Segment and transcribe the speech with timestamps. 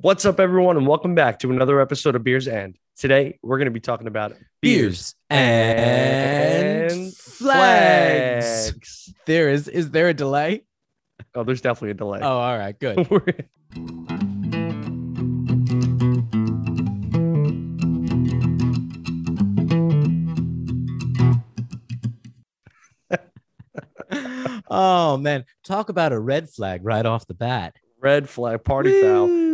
[0.00, 2.78] What's up, everyone, and welcome back to another episode of Beers And.
[2.96, 8.70] Today, we're going to be talking about beers and flags.
[8.70, 9.14] flags.
[9.26, 10.62] There is is there a delay?
[11.34, 12.20] Oh, there's definitely a delay.
[12.22, 12.98] Oh, all right, good.
[24.70, 27.74] oh man, talk about a red flag right off the bat.
[28.00, 29.47] Red flag party foul.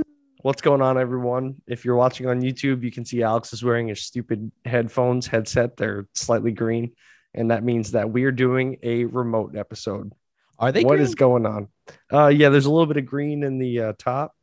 [0.45, 1.63] What's going on, everyone?
[1.67, 5.79] If you're watching on YouTube, you can see Alex is wearing his stupid headphones headset.
[5.79, 6.93] They're slightly green,
[7.33, 10.13] and that means that we're doing a remote episode.
[10.59, 11.03] Are they What green?
[11.03, 11.69] is going on?
[12.13, 14.35] Uh, yeah, there's a little bit of green in the uh, top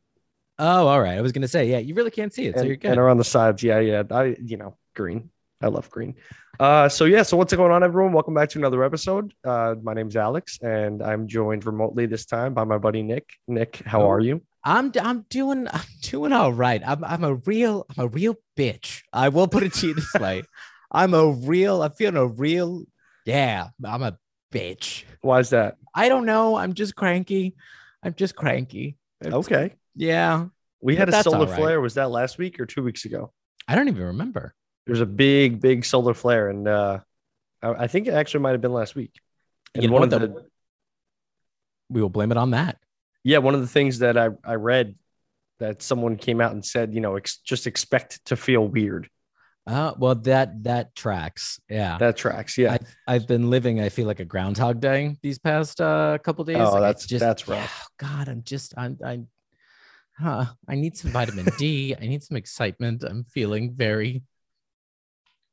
[0.58, 1.16] Oh, all right.
[1.16, 2.90] I was gonna say, yeah, you really can't see it, so and, you're good.
[2.90, 3.62] and around the sides.
[3.62, 4.02] Yeah, yeah.
[4.10, 5.30] I, you know, green.
[5.60, 6.16] I love green.
[6.58, 7.22] Uh, so yeah.
[7.22, 8.12] So what's going on, everyone?
[8.12, 9.34] Welcome back to another episode.
[9.44, 13.30] Uh, my name's Alex, and I'm joined remotely this time by my buddy Nick.
[13.46, 14.10] Nick, how Oh.
[14.10, 14.42] are you?
[14.64, 16.82] I'm I'm doing I'm doing all right.
[16.84, 19.02] I'm I'm a real I'm a real bitch.
[19.12, 20.42] I will put it to you this way.
[20.92, 22.84] I'm a real I'm feeling a real
[23.24, 24.18] yeah, I'm a
[24.52, 25.04] bitch.
[25.20, 25.76] Why is that?
[25.94, 26.56] I don't know.
[26.56, 27.54] I'm just cranky.
[28.02, 28.96] I'm just cranky.
[29.20, 29.74] It's- Okay.
[29.94, 30.46] Yeah.
[30.80, 31.56] We had a solar right.
[31.56, 31.80] flare.
[31.80, 33.32] Was that last week or two weeks ago?
[33.68, 34.54] I don't even remember.
[34.84, 36.98] There was a big, big solar flare, and uh,
[37.62, 39.14] I, I think it actually might have been last week.
[39.74, 40.46] And You know one of what, the?
[41.88, 42.78] We will blame it on that.
[43.24, 44.94] Yeah, one of the things that I I read
[45.60, 49.08] that someone came out and said, you know, ex- just expect to feel weird.
[49.64, 51.60] Uh well that that tracks.
[51.70, 51.96] Yeah.
[51.98, 52.58] That tracks.
[52.58, 52.72] Yeah.
[52.72, 56.56] I've, I've been living, I feel like a groundhog day these past uh couple days.
[56.58, 57.58] Oh, Like, I that's- that's rough.
[58.02, 59.20] yeah, God, I'm just I'm I
[60.18, 61.94] huh, I need some vitamin D.
[62.00, 63.04] I need some excitement.
[63.04, 64.22] I'm feeling very,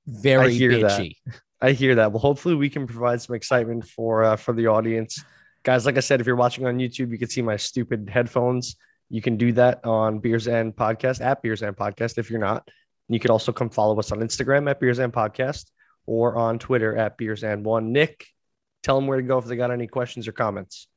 [0.08, 1.00] very hear that.
[1.00, 1.16] bitchy.
[1.62, 2.12] I hear that.
[2.12, 5.24] Well, hopefully we can provide some excitement for uh, for the audience,
[5.70, 5.86] guys.
[5.86, 8.76] Like I said, if you're watching on YouTube, you can see my stupid headphones.
[9.08, 12.18] You can do that on Beers and Podcast at Beers and Podcast.
[12.18, 12.68] If you're not,
[13.08, 15.66] you could also come follow us on Instagram at Beers and Podcast
[16.08, 17.92] or on Twitter at Beers and One.
[17.92, 18.26] Nick,
[18.82, 20.88] tell them where to go if they got any questions or comments.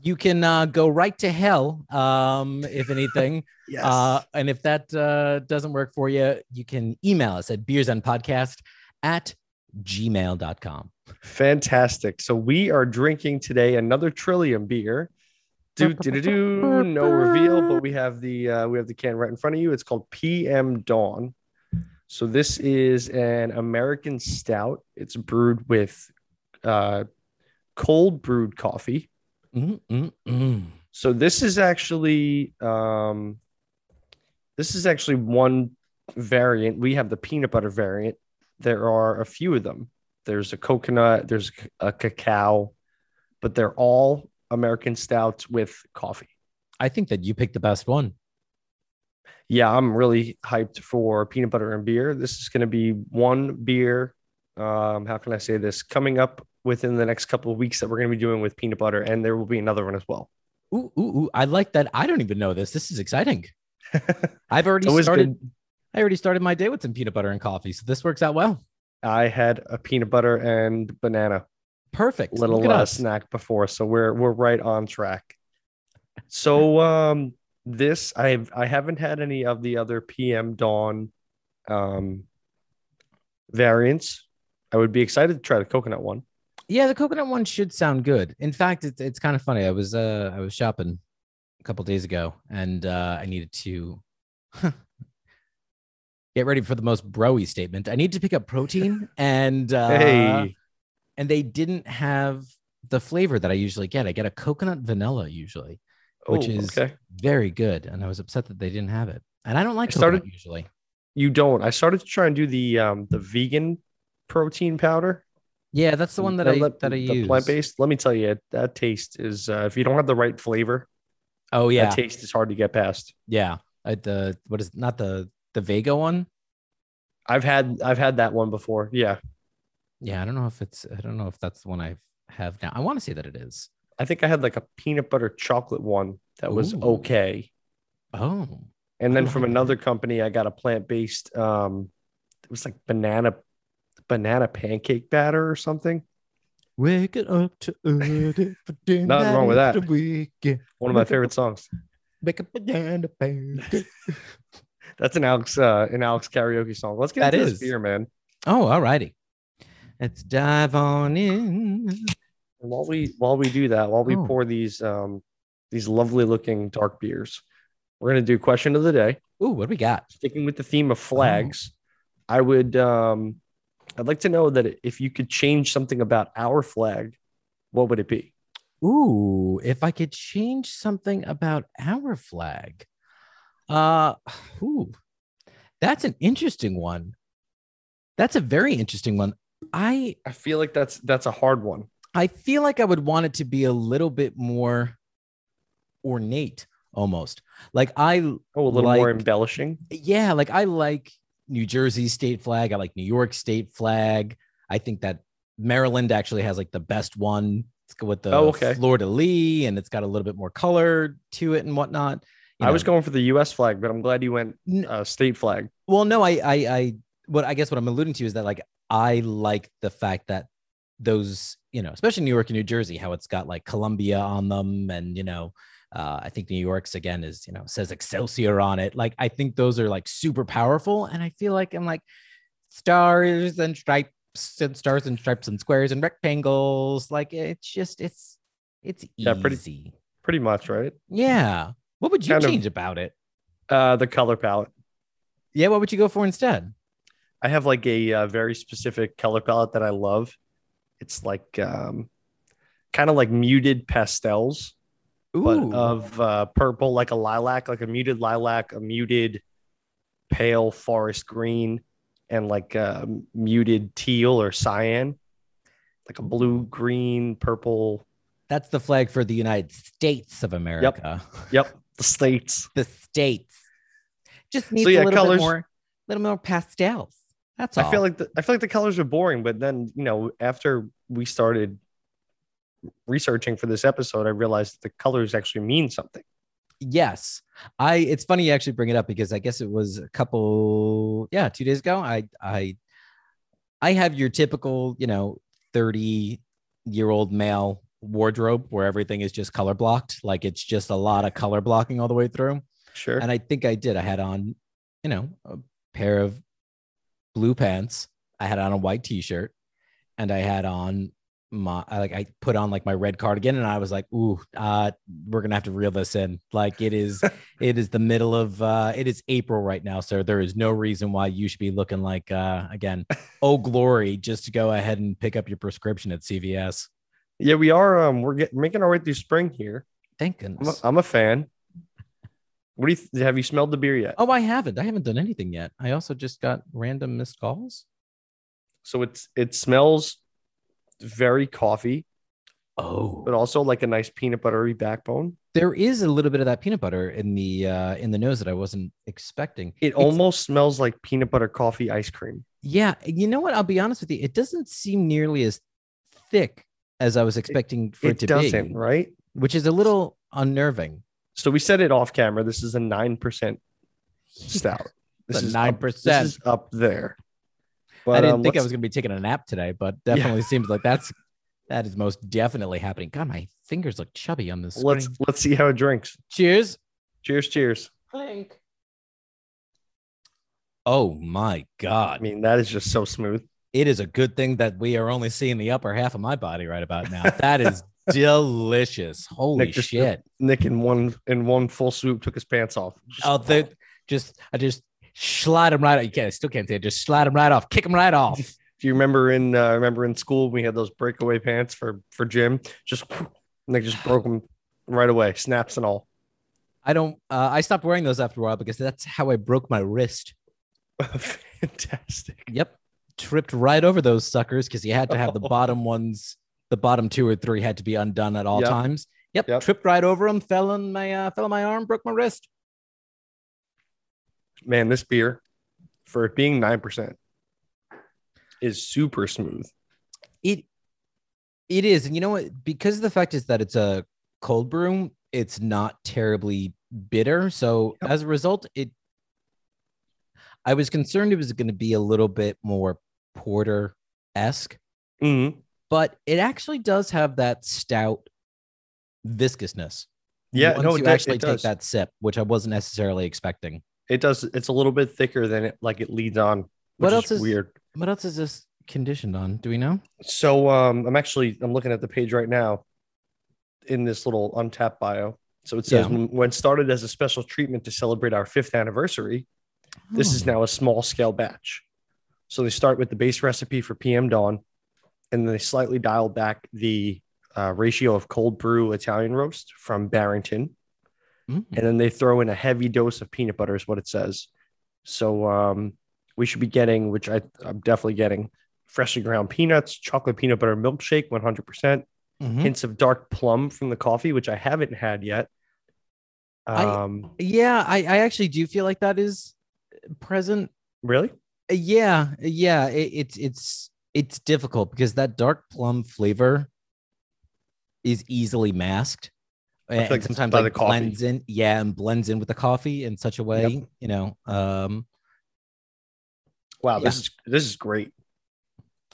[0.00, 3.42] You can uh, go right to hell, um, if anything.
[3.68, 3.84] Yes.
[3.84, 8.60] Uh, and if that uh, doesn't work for you, you can email us at beersandpodcast
[9.02, 9.34] at
[9.82, 10.90] gmail.com.
[11.22, 12.20] Fantastic.
[12.20, 15.10] So we are drinking today another Trillium beer.
[15.76, 16.84] Do do do do.
[16.84, 19.62] No reveal, but we have the uh, we have the can right in front of
[19.62, 19.72] you.
[19.72, 21.34] It's called PM Dawn.
[22.08, 24.82] So this is an American stout.
[24.96, 26.10] It's brewed with
[26.62, 27.04] uh,
[27.74, 29.08] cold brewed coffee.
[29.56, 30.64] Mm, mm, mm.
[30.90, 33.38] So this is actually um,
[34.58, 35.70] this is actually one
[36.14, 36.78] variant.
[36.78, 38.16] We have the peanut butter variant.
[38.62, 39.90] There are a few of them.
[40.24, 41.50] There's a coconut, there's
[41.80, 42.72] a cacao,
[43.40, 46.28] but they're all American stouts with coffee.
[46.78, 48.14] I think that you picked the best one.
[49.48, 52.14] Yeah, I'm really hyped for peanut butter and beer.
[52.14, 54.14] This is going to be one beer.
[54.56, 55.82] Um, how can I say this?
[55.82, 58.56] Coming up within the next couple of weeks that we're going to be doing with
[58.56, 60.30] peanut butter, and there will be another one as well.
[60.74, 61.30] Ooh, ooh, ooh.
[61.34, 61.90] I like that.
[61.92, 62.70] I don't even know this.
[62.70, 63.44] This is exciting.
[64.50, 65.38] I've already started.
[65.38, 65.50] good.
[65.94, 68.34] I already started my day with some peanut butter and coffee, so this works out
[68.34, 68.64] well.
[69.02, 71.44] I had a peanut butter and banana
[71.92, 72.32] Perfect.
[72.34, 75.36] little uh, snack before, so we're we're right on track.
[76.28, 77.34] So um,
[77.66, 81.12] this I've I haven't had any of the other PM Dawn
[81.68, 82.24] um
[83.50, 84.26] variants.
[84.72, 86.22] I would be excited to try the coconut one.
[86.68, 88.34] Yeah, the coconut one should sound good.
[88.38, 89.64] In fact, it's it's kind of funny.
[89.64, 90.98] I was uh I was shopping
[91.60, 94.00] a couple days ago, and uh, I needed to
[96.34, 97.88] get ready for the most broy statement.
[97.88, 100.56] I need to pick up protein, and uh, hey,
[101.16, 102.44] and they didn't have
[102.88, 104.06] the flavor that I usually get.
[104.06, 105.80] I get a coconut vanilla usually,
[106.26, 106.94] which Oh, is okay.
[107.14, 109.22] very good, and I was upset that they didn't have it.
[109.44, 110.66] And I don't like I started- usually.
[111.14, 111.62] You don't.
[111.62, 113.78] I started to try and do the um the vegan
[114.28, 115.24] protein powder.
[115.74, 117.26] Yeah, that's the one that The I le- that I the use.
[117.26, 117.78] plant based.
[117.78, 120.88] Let me tell you, that taste is uh, if you don't have the right flavor,
[121.52, 123.14] Oh yeah, that taste is hard to get past.
[123.28, 123.58] yeah.
[123.84, 126.26] I, the what is not the the Vega one?
[127.26, 128.88] I've had I've had that one before.
[128.92, 129.18] Yeah,
[130.00, 131.96] Yeah, I don't know if it's I don't know if that's the one I
[132.30, 132.72] have now.
[132.74, 133.68] I want to say that it is.
[133.98, 136.80] I think I had like a peanut butter chocolate one that was Ooh.
[136.80, 137.50] okay.
[138.14, 138.48] Oh,
[138.98, 141.34] And then from another company, I got a plant based.
[141.36, 141.90] Um,
[142.44, 143.34] it was like banana,
[144.08, 146.02] banana pancake batter or something.
[146.76, 147.74] waking up to.
[147.84, 149.76] Nothing wrong with that.
[149.76, 150.60] of the weekend.
[150.78, 151.68] One of my favorite songs.
[152.20, 153.86] Make a banana pancake.
[154.98, 156.98] That's an Alex, uh, an Alex karaoke song.
[156.98, 157.52] Let's get That into is.
[157.58, 158.06] this beer, man.
[158.46, 159.14] Oh, all righty.
[160.00, 161.88] Let's dive on in.
[161.88, 164.26] And while we while we do that, while we Oh.
[164.26, 165.22] pour these um
[165.70, 167.42] these lovely looking dark beers,
[168.00, 169.18] we're gonna do question of the day.
[169.42, 170.10] Ooh, what do we got?
[170.10, 171.72] Sticking with the theme of flags,
[172.28, 173.36] I would um
[173.96, 177.14] I'd like to know that if you could change something about our flag,
[177.72, 178.32] what would it be?
[178.84, 182.86] Ooh, if I could change something about our flag.
[183.68, 184.14] Uh
[184.62, 184.92] ooh.
[185.80, 187.14] That's an interesting one.
[188.18, 189.34] That's a very interesting one.
[189.72, 191.84] I I feel like that's that's a hard one.
[192.14, 194.98] I feel like I would want it to be a little bit more
[196.04, 197.42] ornate almost.
[197.72, 199.78] Like I Oh, a little more embellishing.
[199.90, 201.10] yeah, like I like
[201.48, 202.72] New Jersey state flag.
[202.72, 204.36] I like New York state flag.
[204.68, 205.20] I think that
[205.58, 208.74] Maryland actually has like the best one It's with the Oh, okay.
[208.74, 212.24] de lis, and it's got a little bit more color to it and whatnot.
[212.62, 213.52] I was going for the U.S.
[213.52, 214.56] flag, but I'm glad you went
[214.88, 215.68] uh, state flag.
[215.86, 216.94] Well, no, I, I, I,
[217.26, 218.60] what I guess what I'm alluding to is that like
[218.90, 220.46] I like the fact that
[221.00, 224.48] those, you know, especially New York and New Jersey, how it's got like Columbia on
[224.48, 225.52] them, and you know,
[225.94, 228.94] uh, I think New York's again is you know says Excelsior on it.
[228.94, 232.02] Like I think those are like super powerful, and I feel like I'm like
[232.70, 234.10] stars and stripes
[234.60, 237.10] and stars and stripes and squares and rectangles.
[237.10, 238.38] Like it's just it's
[238.82, 239.92] it's Yeah, pretty- easy.
[240.24, 240.92] Pretty much, right?
[241.08, 241.72] Yeah.
[242.02, 243.12] What would you Kind of- change about it?
[243.68, 244.70] Uh, the color palette.
[245.54, 245.68] Yeah.
[245.68, 246.74] What would you go for instead?
[247.40, 250.36] I have like a uh, very specific color palette that I love.
[251.00, 252.10] It's like um,
[252.92, 254.74] kind of like muted pastels,
[255.32, 259.40] but of uh, purple, like a lilac, like a muted lilac, a muted
[260.28, 261.82] pale forest green,
[262.28, 265.16] and like uh, muted teal or cyan,
[266.08, 268.06] like a blue, green, purple.
[268.48, 271.22] That's the flag for the United States of America.
[271.52, 271.66] Yep.
[271.66, 272.68] Yep, the states.
[272.74, 273.56] The states.
[274.52, 275.68] Just needs yeah, a little colors- bit more,
[276.08, 277.14] little more pastels.
[277.58, 277.86] That's all.
[277.86, 280.30] I feel like the, I feel like the colors are boring, but then you know
[280.40, 281.78] after we started
[283.06, 286.22] researching for this episode, I realized the colors actually mean something.
[286.80, 287.42] yes.
[287.78, 287.96] I.
[287.96, 291.48] It's funny you actually bring it up because I guess it was a couple, yeah,
[291.48, 291.98] two days ago.
[291.98, 292.76] I, I,
[293.80, 295.38] I have your typical, you know,
[295.72, 296.40] thirty
[296.84, 300.20] year old male wardrobe where everything is just color blocked.
[300.22, 302.62] Like it's just a lot of color blocking all the way through.
[302.94, 303.18] Sure.
[303.18, 303.96] and I think I did.
[303.96, 304.54] I had on,
[305.02, 305.58] you know, a
[305.94, 306.38] pair of
[307.34, 308.08] blue pants.
[308.38, 309.54] I had on a white t-shirt,
[310.18, 311.12] and I had on
[311.52, 314.40] my I, like I put on like my red cardigan, and I was like, "Ooh,
[314.56, 314.90] uh,
[315.26, 317.22] we're gonna have to reel this in." Like it is,
[317.60, 320.22] it is the middle of uh, it is April right now, sir.
[320.22, 323.06] There is no reason why you should be looking like uh, again,
[323.42, 326.88] oh glory, just to go ahead and pick up your prescription at CVS.
[327.42, 327.98] Yeah, we are.
[328.08, 329.84] Um, we're getting making our way through spring here.
[330.18, 330.80] Thank I'm a, goodness.
[330.84, 331.46] I'm a fan.
[332.76, 333.36] What do you th- have?
[333.36, 334.14] You smelled the beer yet?
[334.18, 334.78] Oh, I haven't.
[334.78, 335.72] I haven't done anything yet.
[335.78, 337.84] I also just got random missed calls.
[338.82, 340.16] So it's it smells
[341.00, 342.06] very coffee,
[342.78, 345.36] Oh, but also like a nice peanut buttery backbone.
[345.54, 348.38] there is a little bit of that peanut butter in the uh in the nose
[348.38, 349.74] that I wasn't expecting.
[349.80, 352.44] It It's- almost smells like peanut butter coffee ice cream.
[352.62, 353.54] yeah, you know what?
[353.54, 354.18] I'll be honest with you.
[354.22, 355.60] It doesn't seem nearly as
[356.30, 356.64] thick
[357.02, 359.08] as I was expecting for it, it to doesn't, be, right?
[359.34, 361.02] which is a little unnerving.
[361.34, 362.44] So we said it off camera.
[362.44, 363.60] This is a nine percent
[364.28, 364.86] stout.
[365.28, 366.02] This It's a is 9%.
[366.02, 367.16] This is up there.
[368.04, 370.02] But, I didn't um, think I let's- was gonna be taking a nap today, but
[370.04, 371.12] definitely seems like that's
[371.68, 373.08] that is most definitely happening.
[373.08, 375.16] God, my fingers look chubby on this Let's screen.
[375.26, 376.16] let's see how it drinks.
[376.30, 376.76] Cheers.
[377.22, 377.90] Cheers, cheers.
[378.10, 378.58] Thank.
[380.84, 382.18] Oh my god.
[382.18, 383.46] I mean, that is just so smooth.
[383.72, 386.36] It is a good thing that we are only seeing the upper half of my
[386.36, 387.22] body right about now.
[387.22, 389.26] That is delicious.
[389.26, 390.22] Holy Nick just- shit.
[390.38, 392.94] Nick in one in one full swoop took his pants off.
[393.08, 393.68] Just- Oh, the,
[394.08, 394.82] just I just
[395.14, 396.04] slide him right off.
[396.04, 396.82] You can't I still can't say it.
[396.82, 398.38] Just slide him right off, kick him right off.
[398.80, 402.24] Do you remember in uh, remember in school we had those breakaway pants for for
[402.26, 402.60] gym?
[402.84, 403.04] Just
[403.68, 404.42] they just broke them
[404.88, 406.08] right away, snaps and all.
[406.84, 409.70] I don't uh, I stopped wearing those after a while because that's how I broke
[409.70, 410.34] my wrist.
[411.60, 412.42] Fantastic.
[412.50, 412.76] Yep.
[413.18, 416.36] Tripped right over those suckers because you had to have the bottom ones,
[416.70, 418.68] the bottom two or three had to be undone at all Yep.
[418.70, 419.06] times.
[419.34, 419.48] Yep.
[419.48, 419.62] Yep.
[419.62, 422.48] Tripped right over them, fell on my uh, fell on my arm, broke my wrist.
[424.64, 425.42] Man, this beer
[426.06, 427.16] for it being nine percent
[428.60, 429.66] is super smooth.
[430.42, 430.64] It
[431.68, 432.64] it is, and you know what?
[432.64, 434.04] Because the fact is that it's a
[434.40, 436.74] cold brew, it's not terribly
[437.10, 437.48] bitter.
[437.50, 438.10] So Yep.
[438.10, 438.90] as a result, it
[440.64, 442.98] I was concerned it was going to be a little bit more
[443.34, 443.94] porter
[444.34, 444.78] esque,
[445.22, 445.56] Mhm.
[445.90, 448.28] but it actually does have that stout
[449.26, 450.06] viscousness.
[450.52, 451.62] Yeah, once no, you does- actually it take does.
[451.62, 453.82] that sip, which I wasn't necessarily expecting.
[454.10, 454.44] It does.
[454.44, 456.58] It's a little bit thicker than it like it leads on.
[456.62, 457.72] Which What is else is- weird?
[457.94, 459.56] What else is this conditioned on?
[459.58, 460.00] Do we know?
[460.22, 462.84] So um, I'm actually I'm looking at the page right now
[463.86, 465.38] in this little Untappd bio.
[465.64, 466.16] So it says Yeah.
[466.26, 469.46] when started as a special treatment to celebrate our fifth anniversary,
[470.10, 470.52] this is Oh.
[470.52, 471.82] now a small scale batch.
[472.48, 474.60] So they start with the base recipe for PM Dawn,
[475.30, 477.20] and then they slightly dial back the
[477.56, 480.76] uh, ratio of cold brew Italian roast from Barrington,
[481.50, 481.66] Mm.
[481.72, 484.46] and then they throw in a heavy dose of peanut butter, is what it says.
[485.04, 485.94] So um,
[486.36, 488.48] we should be getting, which I, I'm definitely getting,
[488.86, 492.04] freshly ground peanuts, chocolate peanut butter milkshake, 100%,
[492.40, 492.58] Mhm.
[492.60, 495.48] hints of dark plum from the coffee, which I haven't had yet.
[496.66, 499.54] I- Um, Yeah, I, I actually do feel like that is
[500.20, 500.70] present.
[501.02, 501.30] really?
[501.70, 502.88] Yeah, yeah.
[502.88, 506.68] It, it's it's it's difficult because that dark plum flavor
[508.04, 509.30] is easily masked.
[509.88, 510.86] And like sometimes like coffee.
[510.86, 514.36] blends in, yeah, and blends in with the coffee in such a way, you know.
[514.46, 515.06] Um,
[516.82, 517.04] Wow, Yeah.
[517.04, 518.12] this is this is great.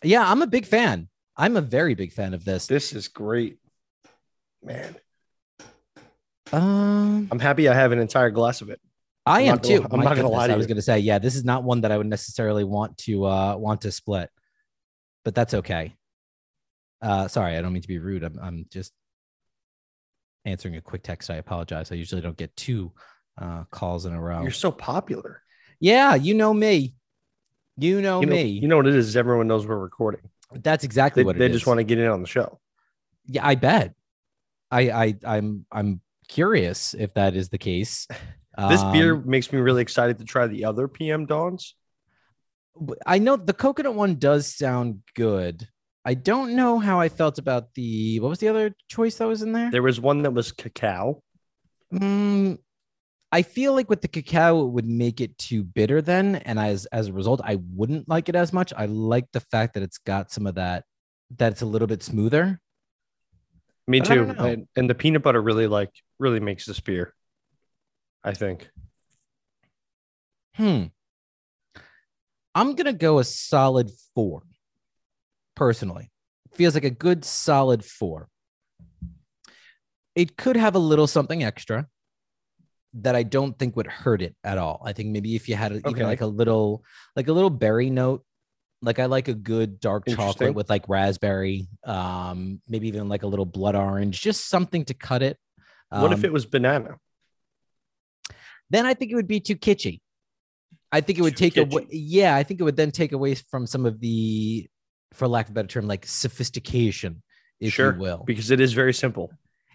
[0.03, 1.09] yeah, I'm a big fan.
[1.37, 2.67] I'm a very big fan of this.
[2.67, 3.59] This is great,
[4.63, 4.97] man.
[6.53, 8.81] Um, I'm happy I have an entire glass of it.
[9.29, 9.87] I I'm am gonna- too.
[9.91, 11.83] I'm My not lie to I was going to say, yeah, this is not one
[11.83, 14.31] that I would necessarily want to uh want to split,
[15.25, 15.95] but that's okay.
[17.01, 18.25] Uh, sorry, I don't mean to be rude.
[18.25, 18.93] I'm I'm just
[20.45, 21.31] answering a quick text.
[21.31, 21.93] I apologize.
[21.93, 22.93] I usually don't get two
[23.41, 24.43] uh calls in a row.
[24.43, 25.43] You're so popular.
[25.81, 26.95] Yeah, you know me.
[27.77, 28.43] You know you know, me.
[28.45, 29.17] You know what it is?
[29.17, 30.23] Everyone knows we're recording.
[30.53, 31.53] that's exactly They, what it they is.
[31.53, 32.59] just want to get in on the show.
[33.27, 33.95] Yeah, I bet.
[34.71, 38.09] I I I'm I'm curious if that is the case.
[38.69, 41.75] This beer Um, makes me really excited to try the other PM Dawns.
[43.07, 45.69] I know the coconut one does sound good.
[46.05, 49.43] I don't know how I felt about the what was the other choice that was
[49.43, 49.71] in there?
[49.71, 51.23] There was one that was cacao.
[51.93, 52.59] Mm,
[53.31, 56.87] I feel like with the cacao it would make it too bitter then, and as
[56.87, 58.73] as a result, I wouldn't like it as much.
[58.77, 60.85] I like the fact that it's got some of that
[61.37, 62.61] that it's a little bit smoother.
[63.87, 64.23] Me But too.
[64.39, 67.15] And, and the peanut butter really like really makes this beer.
[68.29, 68.69] I think.
[70.55, 70.85] Hmm.
[72.55, 74.43] I'm gonna go a solid four.
[75.57, 76.11] Personally,
[76.53, 78.29] feels like a good solid four.
[80.15, 81.87] It could have a little something extra
[82.93, 84.83] that I don't think would hurt it at all.
[84.85, 86.05] I think maybe if you had even Okay.
[86.05, 86.85] like a little,
[87.17, 88.25] like a little berry note,
[88.83, 93.27] like I like a good dark chocolate with like raspberry, um, maybe even like a
[93.27, 95.39] little blood orange, just something to cut it.
[95.91, 96.97] What if Um, it was banana?
[98.71, 100.01] Then I think it would be too kitschy.
[100.91, 101.87] I think it would Too take away.
[101.91, 104.67] Yeah, I think it would then take away from some of the,
[105.13, 107.23] for lack of a better term, like sophistication,
[107.61, 108.25] if Sure, you will.
[108.27, 109.31] Because it is very simple.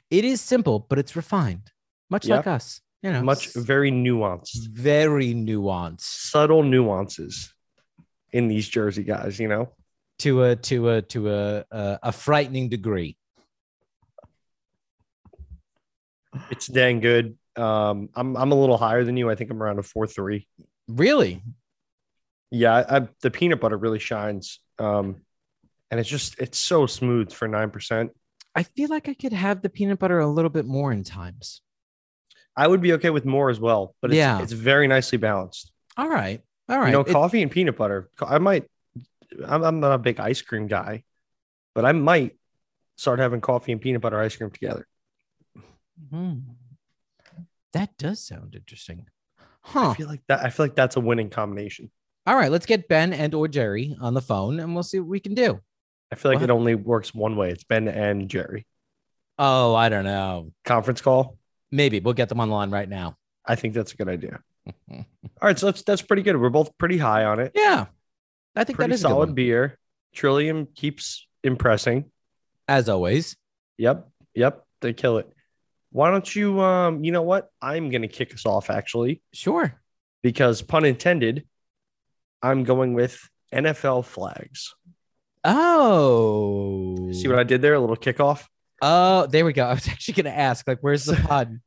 [0.09, 1.71] It is simple, but it's refined,
[2.09, 2.81] much like us.
[3.03, 4.69] You know, Much very nuanced.
[4.69, 7.53] very nuanced Subtle nuances
[8.31, 9.73] in these Jersey guys, you know?
[10.19, 13.17] to a to a to a a, a frightening degree.
[16.49, 17.37] It's dang good.
[17.55, 19.29] Um, I'm I'm a little higher than you.
[19.29, 20.47] I think I'm around a four three.
[20.87, 21.41] Really,
[22.51, 24.59] Yeah, I, the peanut butter really shines.
[24.79, 25.21] Um,
[25.91, 28.11] and it's just it's so smooth for nine percent.
[28.55, 31.61] I feel like I could have the peanut butter a little bit more in times.
[32.55, 34.41] I would be okay with more as well, but it's, Yeah.
[34.41, 35.71] it's very nicely balanced.
[35.97, 36.87] All right, all right.
[36.87, 38.09] You know, It- coffee and peanut butter.
[38.21, 38.65] I might.
[39.45, 41.03] I'm, I'm not a big ice cream guy,
[41.73, 42.37] but I might
[42.97, 44.85] start having coffee and peanut butter ice cream together.
[46.11, 46.33] Hmm.
[47.73, 49.05] That does sound interesting.
[49.61, 49.89] Huh.
[49.89, 50.43] I feel like that.
[50.45, 51.89] I feel like that's a winning combination.
[52.25, 55.09] All right, let's get Ben and or Jerry on the phone and we'll see what
[55.09, 55.59] we can do.
[56.11, 56.49] I feel like What?
[56.49, 57.49] it only works one way.
[57.49, 58.65] It's Ben and Jerry.
[59.39, 60.51] Oh, I don't know.
[60.63, 61.37] Conference call.
[61.71, 63.17] Maybe we'll get them on the line right now.
[63.45, 64.39] I think that's a good idea.
[64.91, 65.03] All
[65.41, 66.39] right, so that's that's pretty good.
[66.39, 67.51] We're both pretty high on it.
[67.55, 67.87] Yeah.
[68.55, 69.79] I think Pretty that is a good solid beer.
[70.13, 72.05] Trillium keeps impressing.
[72.67, 73.35] As always.
[73.77, 75.32] Yep, yep, they kill it.
[75.93, 76.59] Why don't you?
[76.59, 77.49] Um, you know what?
[77.61, 79.79] I'm gonna kick us off actually Sure.
[80.21, 81.47] because pun intended.
[82.41, 83.17] I'm going with
[83.53, 84.75] NFL flags.
[85.45, 87.11] Oh.
[87.13, 87.75] See what I did there?
[87.75, 88.43] A little kickoff.
[88.81, 89.65] Oh, there we go.
[89.69, 91.59] I was actually going to ask, like, where's the pod?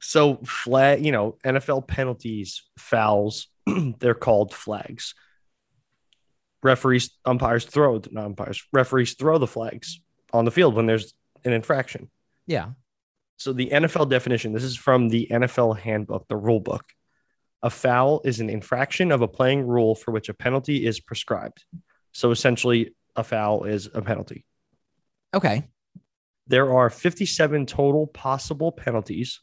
[0.00, 3.48] So flag, you know, NFL penalties, fouls,
[4.00, 5.14] they're called flags.
[6.62, 10.00] Referees, umpires throw not umpires, referees throw the flags
[10.32, 11.14] on the field when there's
[11.44, 12.10] an infraction.
[12.46, 12.70] Yeah.
[13.36, 16.84] So the NFL definition, this is from the NFL handbook, the rule book.
[17.62, 21.64] A foul is an infraction of a playing rule for which a penalty is prescribed.
[22.12, 24.44] So essentially, a foul is a penalty.
[25.32, 25.68] Okay.
[26.46, 29.40] There are 57 total possible penalties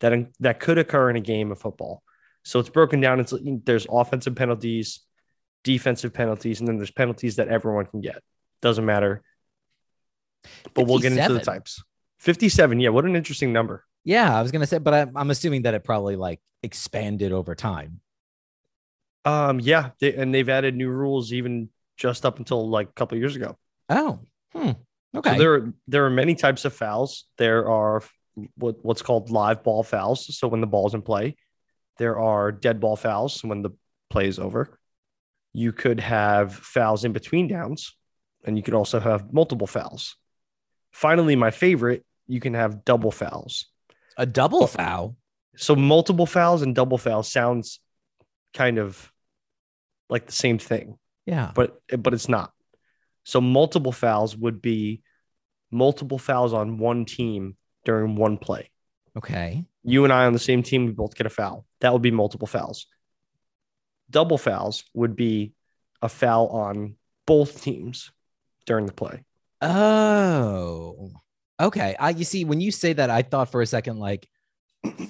[0.00, 2.02] that that could occur in a game of football.
[2.44, 5.00] So it's broken down into there's offensive penalties,
[5.64, 8.22] defensive penalties, and then there's penalties that everyone can get.
[8.62, 9.22] Doesn't matter.
[10.74, 11.82] But we'll get into the types.
[12.24, 13.84] 57, yeah, what an interesting number.
[14.02, 17.54] Yeah, I was gonna say, but I'm, I'm assuming that it probably like expanded over
[17.54, 18.00] time.
[19.26, 23.18] Um, yeah, they, and they've added new rules even just up until like a couple
[23.18, 23.58] years ago.
[23.90, 24.20] Oh,
[24.54, 24.70] hmm.
[25.14, 25.32] Okay.
[25.32, 27.26] So there, there are many types of fouls.
[27.36, 28.02] There are
[28.56, 30.36] what, what's called live ball fouls.
[30.36, 31.36] So when the ball's in play,
[31.98, 33.70] there are dead ball fouls when the
[34.08, 34.78] play is over.
[35.52, 37.94] You could have fouls in between downs,
[38.44, 40.16] and you could also have multiple fouls.
[40.90, 43.66] Finally, my favorite, you can have double fouls.
[44.16, 45.16] a double foul.
[45.56, 47.80] So multiple fouls and double fouls sounds
[48.54, 49.10] kind of
[50.08, 51.52] like the same thing, Yeah.
[51.54, 52.52] but but it's not.
[53.24, 55.02] So multiple fouls would be
[55.70, 58.70] multiple fouls on one team during one play.
[59.16, 59.64] Okay.
[59.82, 61.66] You and I on the same team, we both get a foul.
[61.80, 62.86] That would be multiple fouls.
[64.10, 65.52] Double fouls would be
[66.02, 68.10] a foul on both teams
[68.66, 69.24] during the play.
[69.62, 71.10] Oh.
[71.60, 71.94] Okay.
[71.98, 74.28] I you see when you say that, I thought for a second like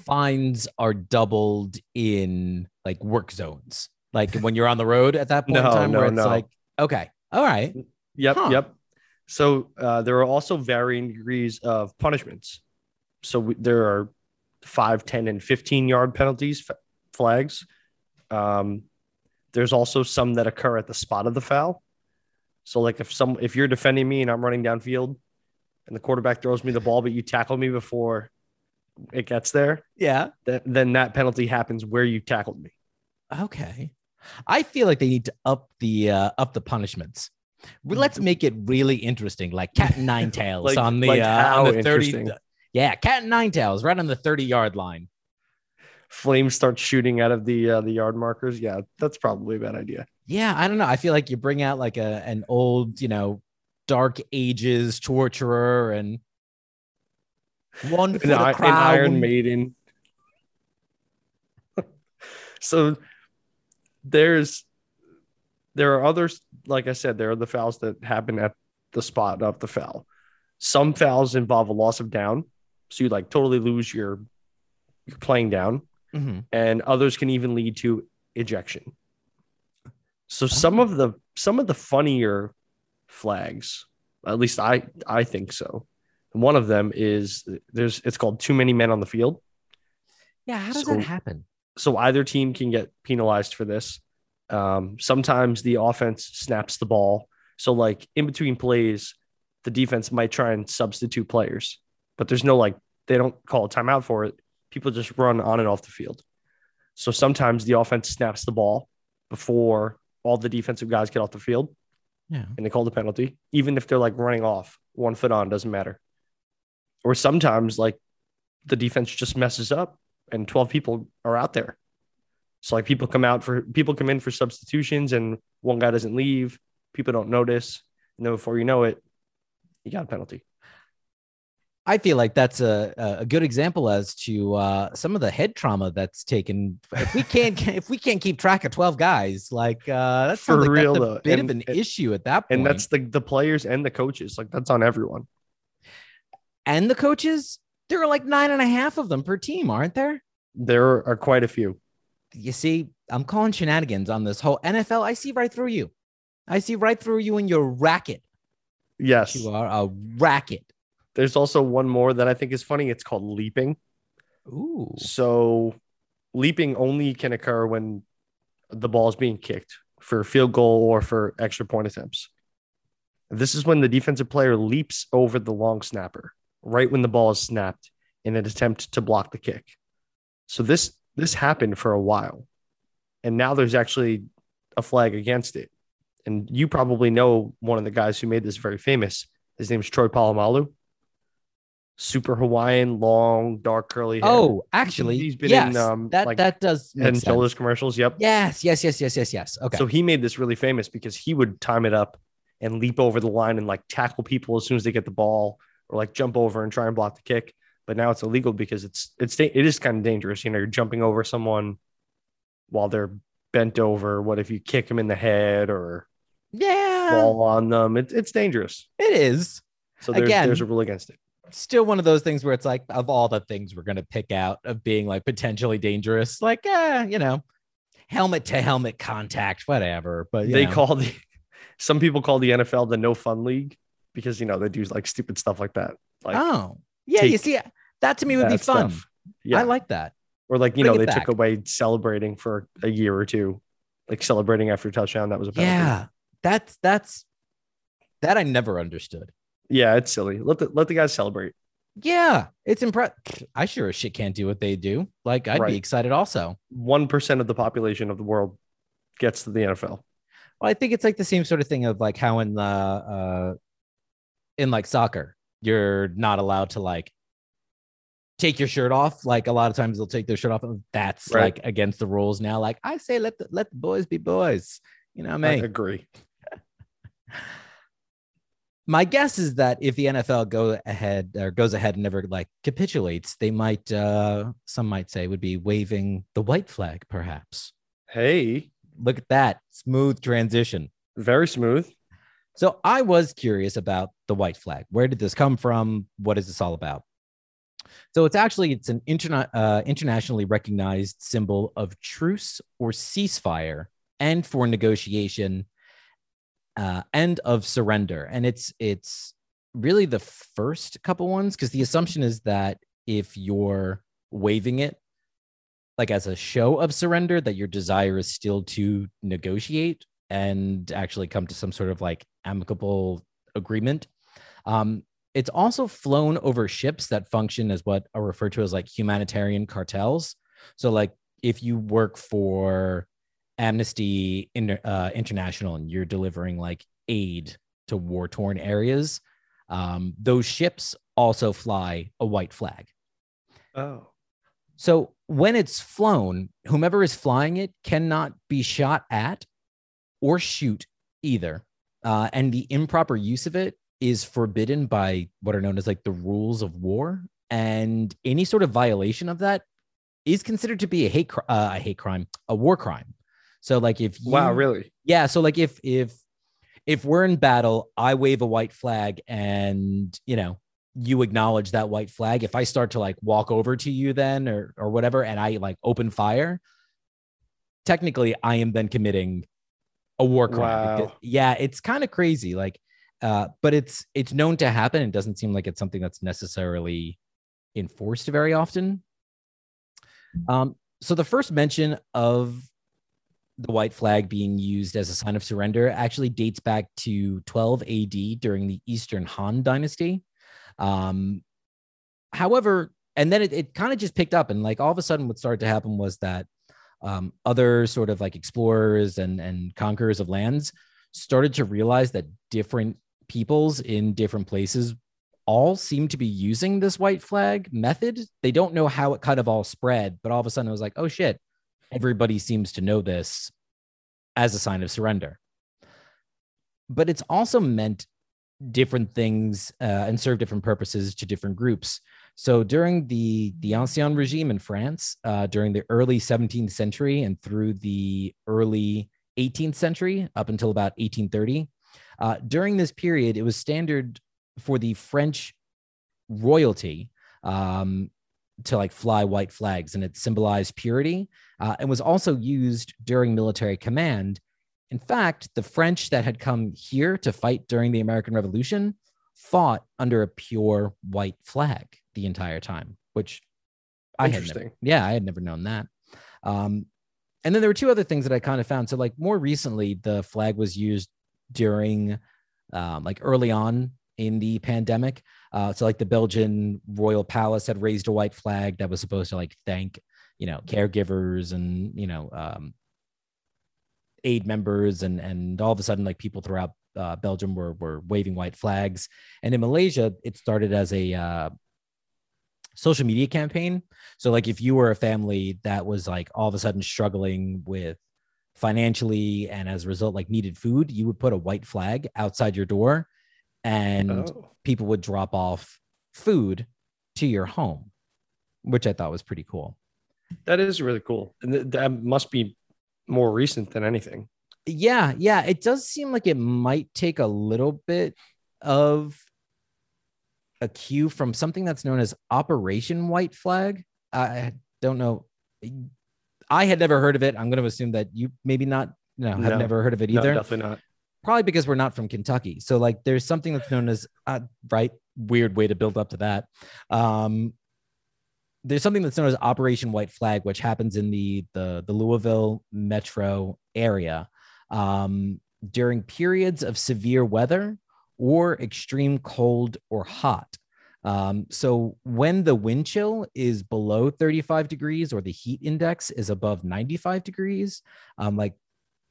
[0.07, 3.89] fines are doubled in like work zones.
[4.13, 6.27] Like when you're on the road at that point in No, time where it's no.
[6.27, 6.47] like,
[6.79, 7.75] okay, all right.
[8.17, 8.49] Yep, Huh.
[8.51, 8.75] yep.
[9.27, 12.61] So uh, there are also varying degrees of punishments.
[13.23, 14.11] So we, there are
[14.65, 16.77] 5, 10, and 15 yard penalties, f-
[17.15, 17.67] flags.
[18.31, 18.83] Um,
[19.53, 21.83] there's also some that occur at the spot of the foul.
[22.65, 25.17] So like if some if you're defending me and I'm running downfield
[25.87, 28.31] and the quarterback throws me the ball, but you tackle me before
[29.13, 30.29] it gets there, Yeah.
[30.47, 32.71] th- then that penalty happens where you tackled me.
[33.41, 33.91] Okay.
[34.47, 37.31] I feel like they need to up the uh, up the punishments.
[37.85, 41.41] Let's make it really interesting, like cat and nine tails Like- on the like uh,
[41.43, 42.29] how on the thirty.
[42.73, 45.09] Yeah, cat and nine tails, right on the thirty yard line.
[46.09, 48.61] Flames start shooting out of the uh, the yard markers.
[48.61, 50.07] Yeah, that's probably a bad idea.
[50.27, 50.87] Yeah, I don't know.
[50.87, 53.43] I feel like you bring out like a an old, you know,
[53.87, 56.19] dark ages torturer and
[57.89, 58.55] one for an, the an.
[58.65, 59.75] Iron Maiden.
[62.61, 62.97] so
[64.05, 64.65] there's
[65.75, 68.55] there are others, like I said, there are the fouls that happen at
[68.93, 70.07] the spot of the foul.
[70.59, 72.45] Some fouls involve a loss of down,
[72.91, 74.21] so you like totally lose your
[75.07, 75.83] your playing down,
[76.15, 76.45] Mhm.
[76.53, 78.97] and others can even lead to ejection.
[80.29, 80.85] So some Oh.
[80.85, 82.55] of the some of the funnier
[83.09, 83.87] flags,
[84.27, 85.87] at least I I think so.
[86.33, 89.41] One of them is there's it's called too many men on the field.
[90.47, 91.45] Yeah, how does So- that happen?
[91.77, 94.01] So either team can get penalized for this.
[94.49, 97.29] Um, sometimes the offense snaps the ball.
[97.57, 99.15] So like in between plays,
[99.65, 101.81] the defense might try and substitute players,
[102.17, 102.77] but there's no like
[103.09, 104.39] they don't call a timeout for it.
[104.71, 106.23] People just run on and off the field.
[106.95, 108.89] So sometimes the offense snaps the ball
[109.31, 111.75] before all the defensive guys get off the field
[112.31, 112.47] Yeah.
[112.57, 115.71] and they call the penalty, even if they're like running off one foot on, doesn't
[115.71, 116.01] matter.
[117.05, 117.99] Or sometimes like
[118.65, 119.99] the defense just messes up
[120.33, 121.77] and 12 people are out there.
[122.61, 126.17] So like people come out for people come in for substitutions and one guy doesn't
[126.17, 126.59] leave,
[126.95, 127.83] people don't notice.
[128.17, 129.03] And then before you know it,
[129.85, 130.45] you got a penalty.
[131.87, 135.55] I feel like that's a a good example as to uh, some of the head
[135.55, 136.81] trauma that's taken.
[136.93, 140.57] If we can't if we can't keep track of twelve guys, like uh, that's For
[140.63, 141.21] like real, that's a though.
[141.23, 142.59] bit And- of an and- issue at that point.
[142.61, 144.39] And that's the the players and the coaches.
[144.39, 145.27] Like that's on everyone.
[146.67, 147.59] and the coaches.
[147.91, 150.23] There are like nine and a half of them per team, aren't there?
[150.55, 151.79] There are quite a few.
[152.33, 155.03] You see, I'm calling shenanigans on this whole NFL.
[155.03, 155.91] I see right through you.
[156.49, 158.23] I see right through you and your racket.
[158.99, 159.37] Yes.
[159.37, 160.65] You are a racket.
[161.15, 162.91] There's also one more that I think is funny.
[162.91, 163.77] It's called leaping.
[164.49, 164.93] Ooh.
[164.99, 165.75] So
[166.33, 168.03] leaping only can occur when
[168.71, 172.29] the ball is being kicked for a field goal or for extra point attempts.
[173.31, 177.31] This is when the defensive player leaps over the long snapper right when the ball
[177.31, 177.91] is snapped
[178.25, 179.65] in an attempt to block the kick.
[180.47, 182.47] So this this happened for a while.
[183.23, 184.25] And now there's actually
[184.77, 185.71] a flag against it.
[186.27, 189.27] And you probably know one of the guys who made this very famous.
[189.57, 190.73] His name is Troy Polamalu.
[191.97, 194.29] Super Hawaiian, long, dark, curly hair.
[194.29, 197.25] Oh, actually, He's been yes, in, um, that like, that does Head and sense.
[197.25, 197.97] Shoulders commercials.
[197.97, 198.17] Yep.
[198.19, 199.59] Yes, yes, yes, yes, yes, yes.
[199.63, 199.77] Okay.
[199.77, 202.19] So he made this really famous because he would time it up
[202.61, 205.11] and leap over the line and like tackle people as soon as they get the
[205.13, 207.55] ball or like jump over and try and block the kick.
[207.87, 210.45] But now it's illegal because it's it's it is kind of dangerous.
[210.45, 211.77] You know, you're jumping over someone
[212.71, 213.15] while they're
[213.53, 214.21] bent over.
[214.21, 216.09] What if you kick them in the head or
[216.51, 217.97] yeah, fall on them?
[217.97, 218.89] It, it's dangerous.
[218.99, 219.63] it is.
[220.01, 221.19] So there's Again- there's a rule against it.
[221.55, 224.33] Still one of those things where it's like, of all the things we're gonna pick
[224.33, 227.43] out of being like potentially dangerous, like, eh, you know,
[228.09, 230.29] helmet to helmet contact, whatever.
[230.33, 230.73] But They know.
[230.73, 231.13] call the
[231.79, 233.77] some people call the NFL the no fun league
[234.15, 235.93] because you know they do like stupid stuff like that.
[236.25, 237.23] Like oh, yeah.
[237.25, 237.59] You see,
[238.01, 238.91] That to me would be fun.
[238.91, 239.07] stuff.
[239.43, 239.61] Yeah.
[239.61, 240.13] I like that.
[240.49, 241.25] or like, you bring know, they back.
[241.25, 243.61] took away celebrating for a year or two,
[244.09, 245.31] like celebrating after touchdown.
[245.31, 245.71] That was a penalty.
[245.73, 246.07] Yeah,
[246.43, 247.25] that's that's
[248.23, 249.31] that I never understood.
[249.71, 250.39] Yeah, it's silly.
[250.39, 251.53] Let the let the guys celebrate.
[252.03, 253.15] Yeah, it's impressive.
[253.55, 255.09] I sure as shit can't do what they do.
[255.25, 255.71] Like I'd Right.
[255.71, 256.59] be excited also.
[256.71, 258.59] One percent of the population of the world
[259.19, 260.01] gets to the NFL.
[260.61, 262.63] Well, I think it's like the same sort of thing of like how in the
[262.63, 263.55] uh
[264.59, 267.13] in like soccer, you're not allowed to like
[268.39, 269.25] take your shirt off.
[269.25, 270.63] Like a lot of times they'll take their shirt off.
[270.65, 271.57] and That's Right.
[271.57, 272.59] like against the rules now.
[272.61, 274.81] Like I say, let the let the boys be boys.
[275.15, 275.65] You know what I I mean?
[275.65, 276.07] agree.
[278.87, 282.49] My guess is that if the NFL go ahead or goes ahead and never like
[282.63, 287.73] capitulates, they might uh some might say would be waving the white flag, perhaps.
[288.11, 288.71] Hey,
[289.03, 290.91] Look at that smooth transition.
[291.17, 291.91] very smooth.
[292.57, 294.85] So I was curious about the white flag.
[294.91, 296.07] Where did this come from?
[296.19, 297.03] What is this all about?
[298.15, 303.87] So it's actually it's an interna- uh, internationally recognized symbol of truce or ceasefire
[304.21, 305.67] and for negotiation
[306.77, 308.25] uh, and of surrender.
[308.25, 309.35] And it's it's
[309.75, 314.97] really the first couple ones because the assumption is that if you're waving it
[315.99, 321.29] like as a show of surrender, that your desire is still to negotiate and actually
[321.29, 324.09] come to some sort of like amicable agreement.
[324.67, 328.89] Um, it's also flown over ships that function as what are referred to as like
[328.89, 330.37] humanitarian cartels.
[330.77, 333.07] So, like if you work for
[333.59, 337.57] Amnesty Inter- uh, International and you're delivering like aid
[337.89, 339.21] to war torn areas,
[339.69, 342.89] um, those ships also fly a white flag.
[343.75, 344.09] Oh,
[344.77, 349.45] So when it's flown, whomever is flying it cannot be shot at
[350.21, 350.87] or shoot
[351.23, 351.65] either.
[352.03, 356.05] Uh, and the improper use of it is forbidden by what are known as like
[356.05, 357.25] the rules of war.
[357.51, 359.63] And any sort of violation of that
[360.25, 363.15] is considered to be a hate, uh, a hate crime, a war crime.
[363.65, 364.93] So like if you, wow, really?
[365.07, 365.25] yeah.
[365.25, 366.13] So like if if
[366.85, 370.59] if we're in battle, I wave a white flag and you know
[370.95, 372.45] you acknowledge that white flag.
[372.45, 375.57] If I start to like walk over to you then or or whatever, and I
[375.57, 376.61] like open fire,
[377.87, 379.47] technically I am then committing
[380.19, 380.61] a war crime.
[380.61, 380.97] Wow.
[380.99, 382.55] Because- Yeah, it's kind of crazy.
[382.55, 382.79] Like,
[383.23, 385.01] uh, but it's it's known to happen.
[385.01, 387.19] It doesn't seem like it's something that's necessarily
[387.75, 389.03] enforced very often.
[390.51, 392.61] Um, so the first mention of
[393.59, 397.83] the white flag being used as a sign of surrender actually dates back to 12
[397.83, 400.23] AD during the Eastern Han Dynasty.
[400.79, 401.43] Um,
[402.33, 405.03] however, and then it, it kind of just picked up, and like all of a
[405.03, 406.47] sudden, what started to happen was that
[407.03, 410.73] um, other sort of like explorers and and conquerors of lands
[411.13, 412.97] started to realize that different
[413.29, 414.95] peoples in different places
[415.47, 418.19] all seem to be using this white flag method.
[418.43, 420.73] They don't know how it kind of all spread, but all of a sudden it
[420.73, 421.39] was like, oh shit,
[421.95, 423.51] everybody seems to know this
[424.37, 425.39] as a sign of surrender.
[426.91, 428.07] But it's also meant
[428.71, 432.01] different things uh, and serve different purposes to different groups.
[432.35, 437.41] So during the the Ancien regime in France, uh, during the early 17th century and
[437.41, 441.69] through the early 18th century up until about 1830,
[442.19, 444.21] uh, during this period, it was standard
[444.59, 445.55] for the French
[446.29, 447.11] royalty
[447.43, 448.11] um,
[448.65, 451.29] to like fly white flags, and it symbolized purity
[451.61, 454.41] uh, and was also used during military command.
[454.91, 458.95] In fact, the French that had come here to fight during the American Revolution
[459.35, 463.43] fought under a pure white flag the entire time, which
[464.19, 465.87] I had never, yeah, I had never known that.
[466.45, 466.87] Um,
[467.43, 468.89] and then there were two other things that I kind of found.
[468.89, 471.11] So, like more recently, the flag was used
[471.51, 472.19] during,
[472.73, 475.23] um, like early on in the pandemic.
[475.55, 479.31] Uh, so, like the Belgian royal palace had raised a white flag that was supposed
[479.31, 480.01] to like thank,
[480.37, 482.75] you know, caregivers and you know, um,
[484.25, 488.01] aid members, and and all of a sudden, like people throughout uh, Belgium were were
[488.01, 489.09] waving white flags.
[489.45, 491.51] And in Malaysia, it started as a uh,
[492.75, 493.85] social media campaign.
[494.19, 497.63] So like if you were a family that was like all of a sudden struggling
[497.65, 497.97] with
[498.57, 502.57] financially and as a result like needed food, you would put a white flag outside
[502.57, 503.07] your door
[503.65, 505.81] and Oh, people would drop off
[506.13, 506.67] food
[507.17, 507.91] to your home,
[508.63, 509.77] which I thought was pretty cool.
[510.47, 511.35] that is really cool.
[511.43, 512.57] And th- that must be
[513.09, 514.29] more recent than anything.
[514.67, 518.15] Yeah, yeah, it does seem like it might take a little bit
[518.63, 519.19] of
[520.61, 523.85] a cue from something that's known as Operation White Flag.
[524.13, 525.27] I don't know.
[526.49, 527.35] I had never heard of it.
[527.37, 529.59] I'm going to assume that you maybe not, no, have No.
[529.59, 530.35] never heard of it No, either.
[530.35, 530.79] definitely not.
[531.25, 532.61] Probably because we're not from Kentucky.
[532.61, 536.17] So like, there's something that's known as uh, right weird way to build up to
[536.19, 536.47] that.
[536.91, 537.55] Um,
[538.65, 542.63] there's something that's known as Operation White Flag, which happens in the the, the Louisville
[542.73, 544.29] metro area
[544.71, 547.77] um, during periods of severe weather
[548.19, 550.57] or extreme cold or hot.
[551.05, 556.31] Um, so when the wind chill is below 35 degrees or the heat index is
[556.31, 557.83] above 95 degrees,
[558.17, 558.55] um, like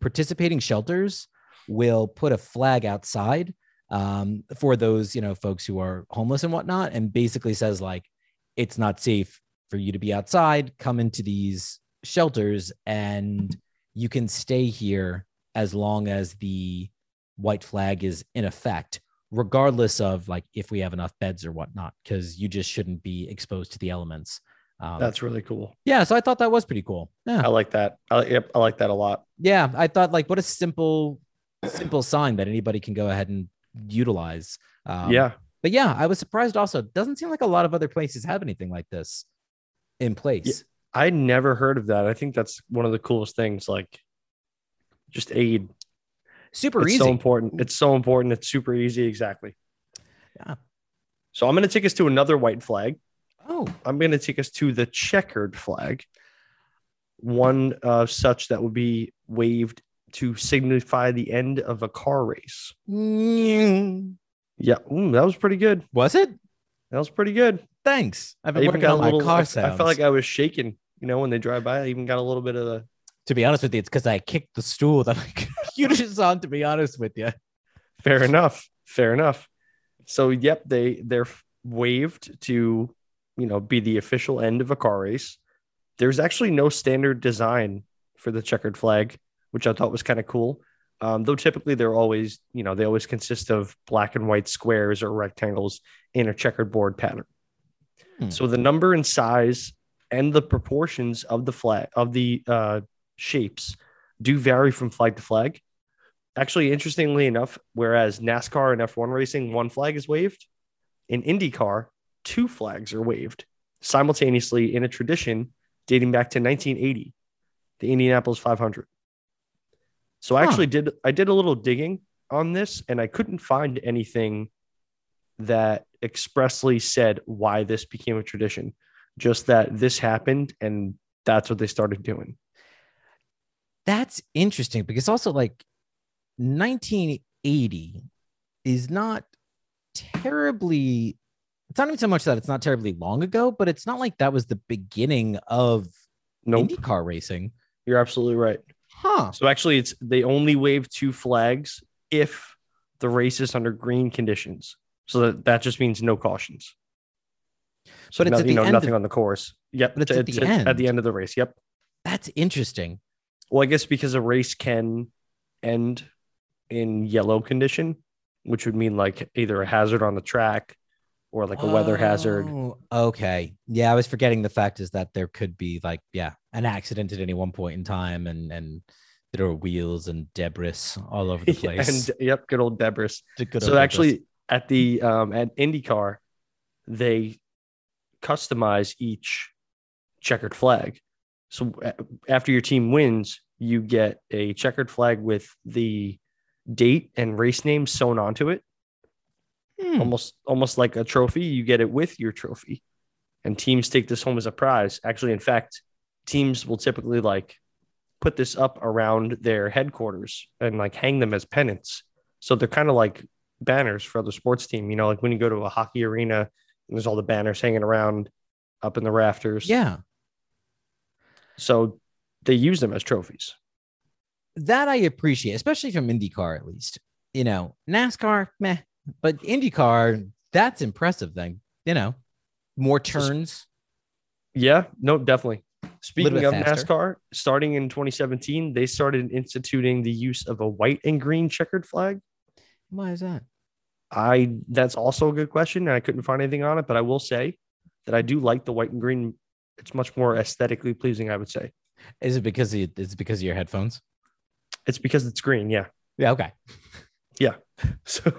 [0.02, 1.28] participating shelters
[1.68, 3.54] will put a flag outside
[3.90, 8.06] um, for those you know folks who are homeless and whatnot, and basically says like
[8.56, 10.78] it's not safe for you to be outside.
[10.78, 13.56] Come into these shelters, and
[13.94, 16.90] you can stay here as long as the
[17.38, 19.02] white flag is in effect
[19.34, 23.28] regardless of like if we have enough beds or whatnot, because you just shouldn't be
[23.30, 24.40] exposed to the elements.
[24.80, 25.76] Um, That's really cool.
[25.86, 27.12] Yeah, so I thought that was pretty cool.
[27.26, 27.98] Yeah, I like that.
[28.12, 29.24] I, yep, I like that a lot.
[29.40, 31.20] Yeah, I thought like what a simple,
[31.70, 33.48] simple sign that anybody can go ahead and
[33.88, 34.58] utilize.
[34.86, 36.58] Um, yeah, but yeah, I was surprised.
[36.58, 39.26] Also, doesn't seem like a lot of other places have anything like this
[40.00, 40.64] in place.
[40.96, 42.06] Yeah, I never heard of that.
[42.06, 43.68] I think that's one of the coolest things.
[43.68, 44.00] Like,
[45.12, 45.70] just aid
[46.54, 47.00] Super it's easy.
[47.00, 47.60] so important.
[47.60, 48.32] It's so important.
[48.32, 49.06] It's super easy.
[49.06, 49.56] Exactly.
[50.38, 50.56] Yeah.
[51.32, 53.00] So I'm going to take us to another white flag.
[53.50, 53.68] Oh.
[53.84, 56.04] I'm going to take us to the checkered flag.
[57.18, 59.82] One uh, such that would be waved
[60.14, 62.74] to signify the end of a car race.
[62.90, 64.16] Mm.
[64.58, 65.84] Yeah, Ooh, that was pretty good.
[65.94, 66.30] Was it?
[66.92, 67.66] That was pretty good.
[67.84, 68.36] Thanks.
[68.44, 69.22] I've been I even got a little.
[69.22, 69.74] Car I, sounds.
[69.74, 70.78] I felt like I was shaking.
[71.00, 72.86] You know, when they drive by, I even got a little bit of the.
[73.28, 76.40] To be honest with you, it's because I kicked the stool that I computers on,
[76.42, 77.32] to be honest with you.
[78.04, 78.70] Fair enough.
[78.86, 79.48] Fair enough.
[80.06, 81.28] So, yep, they they're
[81.64, 82.94] waived to,
[83.38, 85.38] you know, be the official end of a car race.
[85.98, 87.84] There's actually no standard design
[88.18, 89.18] for the checkered flag,
[89.54, 90.62] which I thought was kind of cool.
[91.00, 95.04] Um, though typically they're always, you know, they always consist of black and white squares
[95.04, 95.82] or rectangles
[96.14, 97.26] in a checkered board pattern.
[98.20, 98.30] Hmm.
[98.30, 99.74] So the number and size
[100.12, 102.82] and the proportions of the flag of the uh,
[103.18, 103.76] shapes
[104.22, 105.62] do vary from flag to flag.
[106.36, 110.48] Actually, interestingly enough, whereas NASCAR and F1 racing, one flag is waved,
[111.10, 111.88] in IndyCar,
[112.24, 113.46] two flags are waved
[113.82, 115.52] simultaneously in a tradition
[115.86, 117.14] dating back to 1980,
[117.82, 118.88] the Indianapolis 500.
[120.24, 120.50] So I huh.
[120.50, 124.50] actually did I did a little digging on this and I couldn't find anything
[125.40, 128.74] that expressly said why this became a tradition.
[129.18, 132.38] Just that this happened and that's what they started doing
[133.86, 135.64] that's interesting because also like
[136.38, 138.04] 1980
[138.66, 139.26] is not
[139.94, 141.18] terribly
[141.70, 144.18] it's not even so much that it's not terribly long ago, but it's not like
[144.20, 145.88] that was the beginning of
[146.46, 146.70] nope.
[146.70, 147.52] IndyCar racing.
[147.88, 148.60] You're absolutely right.
[149.04, 149.32] Huh.
[149.34, 152.56] So actually it's they only wave two flags if
[153.00, 154.78] the race is under green conditions.
[155.08, 156.74] So that, that just means no cautions.
[158.12, 159.54] So but it's no, you know, nothing of, on the course.
[159.74, 159.96] Yep.
[159.96, 160.68] But it's, it's, at, the end.
[160.70, 161.36] at the end of the race.
[161.36, 161.54] Yep.
[162.06, 163.00] That's interesting.
[163.52, 165.12] Well, I guess because a race can
[165.62, 166.04] end
[166.70, 167.98] in yellow condition,
[168.44, 170.78] which would mean like either a hazard on the track
[171.34, 172.48] or like a weather hazard.
[172.48, 173.56] Oh, okay.
[173.68, 177.12] Yeah, I was forgetting the fact is that there could be like yeah, an accident
[177.12, 178.82] at any one point in time and and
[179.34, 180.74] there are wheels and debris
[181.10, 182.10] all over the place.
[182.10, 183.18] and yep, good old debris.
[183.38, 186.18] Good so old actually at the um at IndyCar,
[186.88, 187.40] they
[188.22, 189.50] customize each
[190.22, 191.00] checkered flag.
[191.50, 191.74] So
[192.30, 196.18] after your team wins, you get a checkered flag with the
[196.72, 198.64] date and race name sewn onto it.
[199.84, 200.00] Hmm.
[200.00, 201.44] Almost almost like a trophy.
[201.44, 202.82] You get it with your trophy.
[203.44, 205.02] And teams take this home as a prize.
[205.04, 205.82] Actually, in fact,
[206.26, 207.58] teams will typically like
[208.22, 212.04] put this up around their headquarters and like hang them as pennants.
[212.40, 213.26] So they're kind of like
[213.60, 214.90] banners for other sports team.
[214.90, 217.60] You know, like when you go to a hockey arena and there's all the banners
[217.60, 218.30] hanging around
[218.82, 219.68] up in the rafters.
[219.68, 219.98] Yeah.
[221.58, 222.00] So
[222.44, 223.56] they use them as trophies.
[224.56, 227.00] That I appreciate, especially from IndyCar at least.
[227.34, 228.78] You know, NASCAR, meh,
[229.22, 231.60] but IndyCar, that's impressive then.
[231.86, 232.16] You know,
[232.78, 233.68] more turns.
[234.54, 235.64] Yeah, no, definitely.
[236.02, 236.86] Speaking of faster.
[236.86, 241.86] NASCAR, starting in 2017, they started instituting the use of a white and green checkered
[241.86, 242.20] flag.
[242.90, 243.44] Why is that?
[244.12, 247.02] I that's also a good question, and I couldn't find anything on it, but I
[247.02, 247.58] will say
[248.06, 249.34] that I do like the white and green
[249.78, 251.72] it's much more aesthetically pleasing, I would say.
[252.22, 254.02] Is it because it, it's because of your headphones?
[254.86, 255.70] It's because it's green.
[255.70, 255.86] Yeah.
[256.18, 256.32] Yeah.
[256.32, 256.52] Okay.
[257.40, 257.56] yeah.
[258.06, 258.32] So,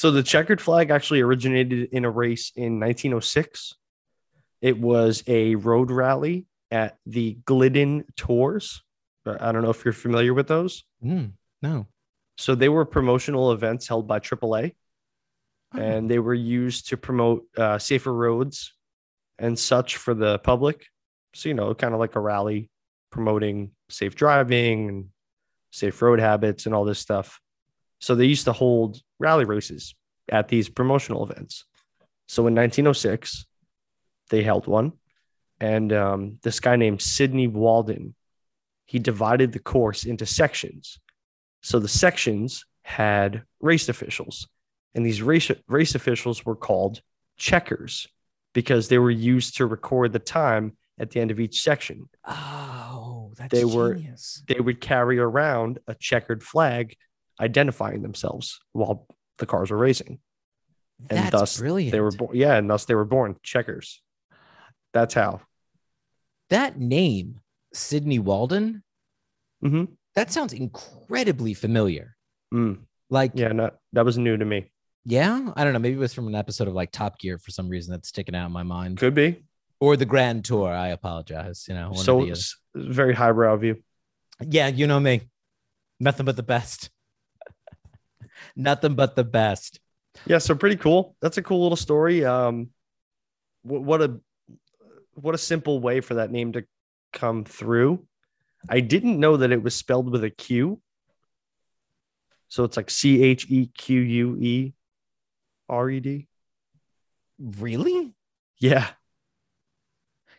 [0.00, 3.74] so the checkered flag actually originated in a race in 1906.
[4.62, 8.82] It was a road rally at the Glidden Tours.
[9.26, 10.84] I don't know if you're familiar with those.
[11.04, 11.86] Mm, no.
[12.38, 14.74] So they were promotional events held by AAA,
[15.74, 15.78] oh.
[15.78, 18.72] and they were used to promote uh, safer roads
[19.38, 20.86] and such for the public.
[21.34, 22.70] So, you know, kind of like a rally
[23.12, 25.08] promoting safe driving and
[25.72, 27.38] safe road habits and all this stuff.
[28.00, 29.94] So they used to hold rally races
[30.28, 31.64] at these promotional events.
[32.26, 33.46] So in 1906,
[34.30, 34.92] they held one,
[35.60, 38.14] and um, this guy named Sidney Walden,
[38.86, 40.98] he divided the course into sections.
[41.62, 44.48] So the sections had race officials,
[44.94, 47.02] and these race race officials were called
[47.36, 48.06] checkers
[48.54, 52.08] because they were used to record the time at the end of each section.
[52.24, 54.42] Oh, that's They were- genius.
[54.48, 56.96] They would carry around a checkered flag
[57.40, 59.06] identifying themselves while
[59.38, 60.18] the cars were racing.
[61.08, 61.92] and That's thus brilliant.
[61.92, 64.02] They were born, yeah, and thus they were born checkers.
[64.92, 65.40] That's how.
[66.50, 67.40] that name,
[67.72, 68.82] Sydney Walden.
[69.62, 72.16] hmm That sounds incredibly familiar.
[72.52, 72.80] Mm.
[73.08, 73.52] Like, yeah.
[73.52, 74.70] No, that was new to me.
[75.04, 75.78] Yeah, I don't know.
[75.78, 78.34] Maybe it was from an episode of like Top Gear for some reason that's sticking
[78.34, 79.42] out in my mind, Could be.
[79.80, 80.68] or the Grand Tour.
[80.72, 81.64] I apologize.
[81.68, 82.32] You know, so the other.
[82.32, 83.76] s- very highbrow of you.
[84.46, 85.22] yeah, you know me.
[85.98, 86.90] Nothing but the best.
[88.56, 89.80] Nothing but the best.
[90.26, 91.16] Yeah, so pretty cool.
[91.20, 92.24] That's a cool little story.
[92.24, 92.70] Um,
[93.62, 94.20] wh- what a
[95.14, 96.64] what a simple way for that name to
[97.12, 98.06] come through.
[98.68, 100.80] I didn't know that it was spelled with a Q.
[102.48, 104.72] So it's like C H E Q U E
[105.68, 106.26] R E D.
[107.38, 108.12] Really?
[108.58, 108.86] Yeah,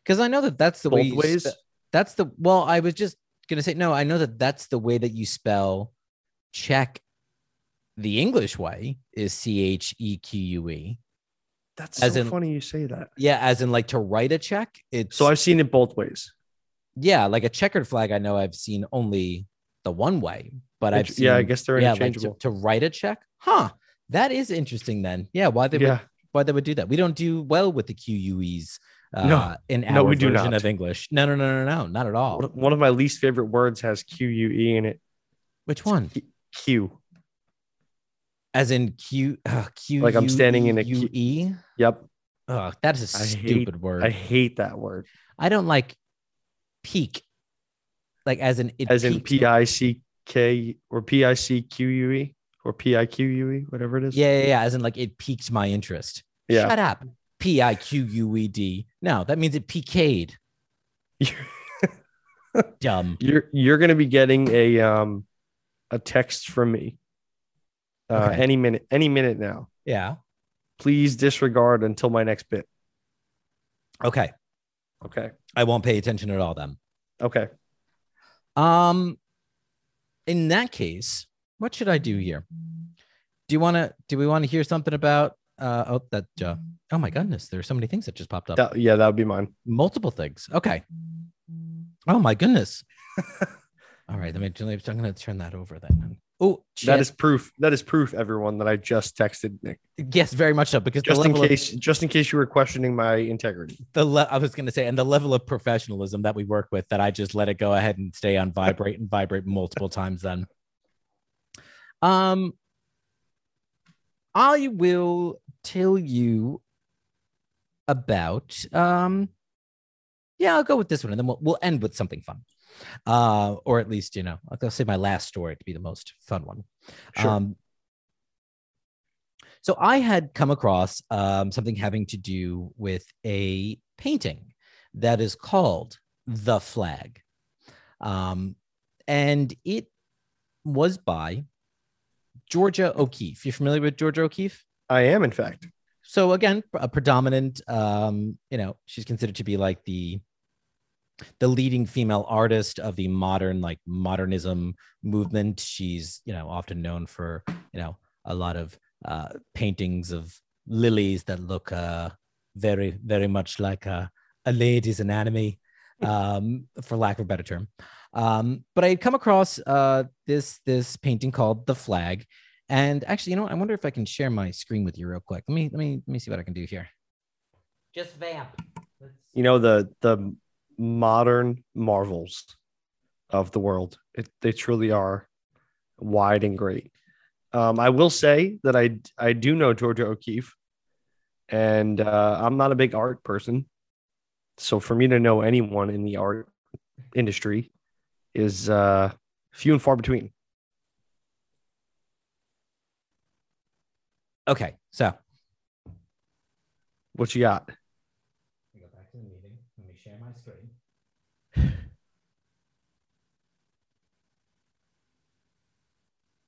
[0.03, 1.01] Because I know that that's the way.
[1.01, 1.43] both you ways.
[1.49, 1.57] spe-
[1.91, 2.63] that's the well.
[2.63, 3.17] I was just
[3.49, 3.91] gonna say no.
[3.93, 5.91] I know that that's the way that you spell
[6.51, 7.01] check.
[8.01, 10.97] The English way is C H E Q U E.
[11.77, 13.09] That's as so in- funny you say that.
[13.17, 14.77] Yeah, as in like to write a check.
[14.91, 16.33] It's So I've seen it both ways.
[16.95, 18.11] yeah, like a checkered flag.
[18.11, 19.45] I know I've seen only
[19.83, 22.35] the one way, but I've seen yeah, I guess they're yeah, like to, interchangeable.
[22.39, 23.19] to write a check.
[23.39, 23.69] Huh.
[24.09, 25.01] That is interesting.
[25.01, 25.99] Then yeah, why they yeah, would
[26.33, 26.89] why they would do that?
[26.89, 28.79] We don't do well with the QUEs.
[29.13, 29.55] Uh, No.
[29.69, 30.53] in our No, we do version not.
[30.53, 31.07] of English.
[31.11, 32.39] No, no, no, no, no, not at all.
[32.39, 34.99] One- one of my least favorite words has Q U E in it.
[35.65, 36.09] Which one?
[36.63, 36.97] Q.
[38.53, 40.01] As in Q uh, Q.
[40.01, 41.07] Like I'm standing in a queue.
[41.11, 41.51] E.
[41.77, 42.03] Yep,
[42.47, 44.03] Oh, that is a I hate- stupid word.
[44.03, 45.07] I I, hate that word.
[45.39, 45.95] I don't like
[46.83, 47.23] peak.
[48.25, 51.87] Like as in it As in P I C K or P I C Q
[51.87, 52.35] U E
[52.65, 54.15] or P I Q U E, whatever it is.
[54.17, 54.61] Yeah, yeah, yeah.
[54.61, 56.23] As in, like it piqued my interest.
[56.49, 56.67] Yeah.
[56.67, 57.03] Shut up.
[57.39, 58.85] P I Q U E D.
[59.01, 60.37] No, that means it PK'd.
[62.81, 63.17] Dumb.
[63.21, 65.25] you're you're gonna be getting a um
[65.89, 66.97] a text from me
[68.11, 68.41] uh, Okay.
[68.41, 69.69] any minute any minute now.
[69.85, 70.15] Yeah.
[70.79, 72.67] Please disregard until my next bit.
[74.03, 74.31] Okay.
[75.05, 75.31] Okay.
[75.55, 76.77] I won't pay attention at all then.
[77.21, 77.47] Okay.
[78.55, 79.17] Um,
[80.27, 81.27] in that case,
[81.59, 82.45] what should I do here?
[83.47, 83.93] Do you want to?
[84.07, 85.33] Do we want to hear something about?
[85.59, 86.25] Uh, oh, that.
[86.43, 86.55] Uh,
[86.91, 88.57] oh my goodness, there are so many things that just popped up.
[88.57, 89.53] That, yeah, that would be mine.
[89.65, 90.47] Multiple things.
[90.53, 90.83] Okay.
[92.07, 92.83] Oh my goodness.
[94.09, 94.47] all right, let me.
[94.47, 96.17] I'm going to turn that over then.
[96.43, 97.51] Oh, That is proof.
[97.59, 99.79] That is proof, everyone, that I just texted Nick.
[100.11, 100.79] yes, very much so.
[100.79, 103.77] Because Just the in case, just in case you were questioning my integrity.
[103.93, 106.69] the le- I was going to say, and the level of professionalism that we work
[106.71, 109.87] with, that I just let it go ahead and stay on vibrate and vibrate multiple
[110.01, 110.23] times.
[110.23, 110.47] Then,
[112.01, 112.53] um,
[114.33, 116.61] I will tell you
[117.87, 119.29] about um,
[120.39, 122.41] yeah, I'll go with this one, and then we'll we'll end with something fun,
[123.05, 126.13] uh, or at least you know, I'll say my last story to be the most
[126.21, 126.63] fun one.
[127.15, 127.29] Sure.
[127.29, 127.55] Um,
[129.61, 134.53] so I had come across um, something having to do with a painting
[134.95, 137.21] that is called The Flag.
[137.99, 138.55] Um,
[139.07, 139.87] and it
[140.65, 141.45] was by
[142.49, 143.45] Georgia O'Keeffe.
[143.45, 144.65] You're familiar with Georgia O'Keeffe?
[144.89, 145.67] I am, in fact.
[146.03, 150.19] So again, a predominant, um, you know, she's considered to be like the
[151.39, 155.59] the leading female artist of the modern like modernism movement.
[155.59, 160.33] She's, you know, often known for, you know, a lot of uh, paintings of
[160.67, 162.09] lilies that look uh,
[162.55, 164.09] very, very much like a,
[164.45, 165.59] a lady's anatomy,
[166.01, 167.67] um, for lack of a better term.
[168.13, 172.25] Um, but I had come across uh, this this painting called "The Flag,"
[172.67, 173.51] and actually, you know, what?
[173.51, 175.43] I wonder if I can share my screen with you real quick.
[175.47, 176.89] Let me let me let me see what I can do here.
[177.95, 178.49] Just vamp.
[178.99, 180.35] Let's- You know the the
[180.81, 182.45] modern marvels
[183.29, 183.97] of the world.
[184.15, 185.27] It, they truly are
[185.99, 186.91] wide and great.
[187.53, 190.55] Um, I will say that I I do know Georgia O'Keeffe,
[191.49, 193.69] and uh, I'm not a big art person,
[194.57, 196.49] so for me to know anyone in the art
[197.13, 197.71] industry
[198.33, 199.11] is uh,
[199.51, 200.31] few and far between.
[204.47, 205.13] Okay, so
[207.15, 207.69] What you got?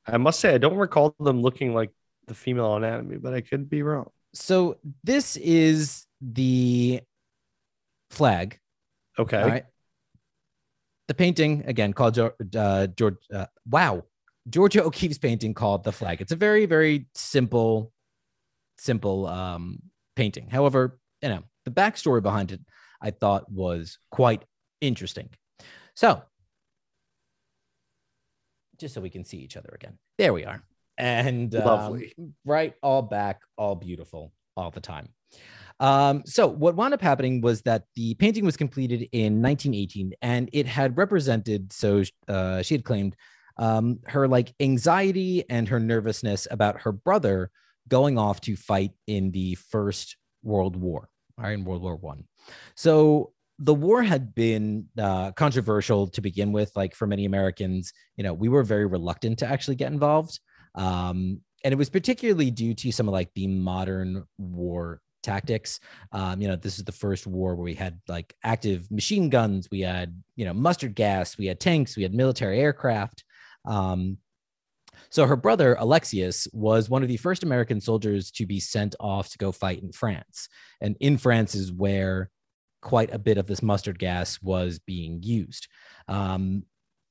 [0.05, 1.91] I must say, I don't recall them looking like
[2.27, 4.09] the female anatomy, but I could be wrong.
[4.33, 7.01] So this is the
[8.09, 8.59] flag.
[9.17, 9.41] Okay.
[9.41, 9.65] All right.
[11.07, 13.17] The painting again called uh, George.
[13.31, 14.03] Uh, wow,
[14.49, 16.21] Georgia O'Keeffe's painting called the flag.
[16.21, 17.91] It's a very very simple,
[18.77, 19.79] simple um,
[20.15, 20.49] painting.
[20.49, 22.61] However, you know the backstory behind it,
[23.01, 24.43] I thought was quite
[24.79, 25.29] interesting.
[25.95, 26.23] So,
[28.79, 30.63] just so we can see each other again, there we are,
[30.97, 32.01] and um,
[32.45, 35.09] right, all back, all beautiful, all the time.
[35.79, 40.49] Um, so what wound up happening was that the painting was completed in 1918, and
[40.53, 41.73] it had represented.
[41.73, 43.15] So uh, she had claimed
[43.57, 47.51] um, her like anxiety and her nervousness about her brother
[47.87, 52.25] going off to fight in the First World War, right, in World War One.
[52.75, 56.71] So the war had been uh, controversial to begin with.
[56.75, 60.39] Like for many Americans, you know, we were very reluctant to actually get involved.
[60.75, 65.79] Um, and it was particularly due to some of like the modern war tactics.
[66.11, 69.69] Um, you know, this is the first war where we had like active machine guns,
[69.71, 73.23] we had, you know, mustard gas, we had tanks, we had military aircraft.
[73.65, 74.17] Um,
[75.09, 79.29] so her brother Alexius was one of the first American soldiers to be sent off
[79.29, 80.49] to go fight in France.
[80.81, 82.29] And in France is where
[82.83, 85.67] quite a bit of this mustard gas was being used.
[86.07, 86.63] Um,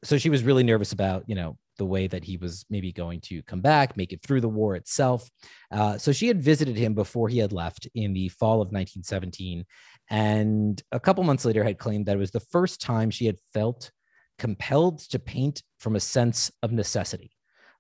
[0.05, 3.20] so she was really nervous about, you know, the way that he was maybe going
[3.23, 5.31] to come back, make it through the war itself.
[5.70, 9.64] Uh, so she had visited him before he had left in the fall of 1917.
[10.11, 13.39] And a couple months later, had claimed that it was the first time she had
[13.55, 13.91] felt
[14.39, 17.31] compelled to paint from a sense of necessity.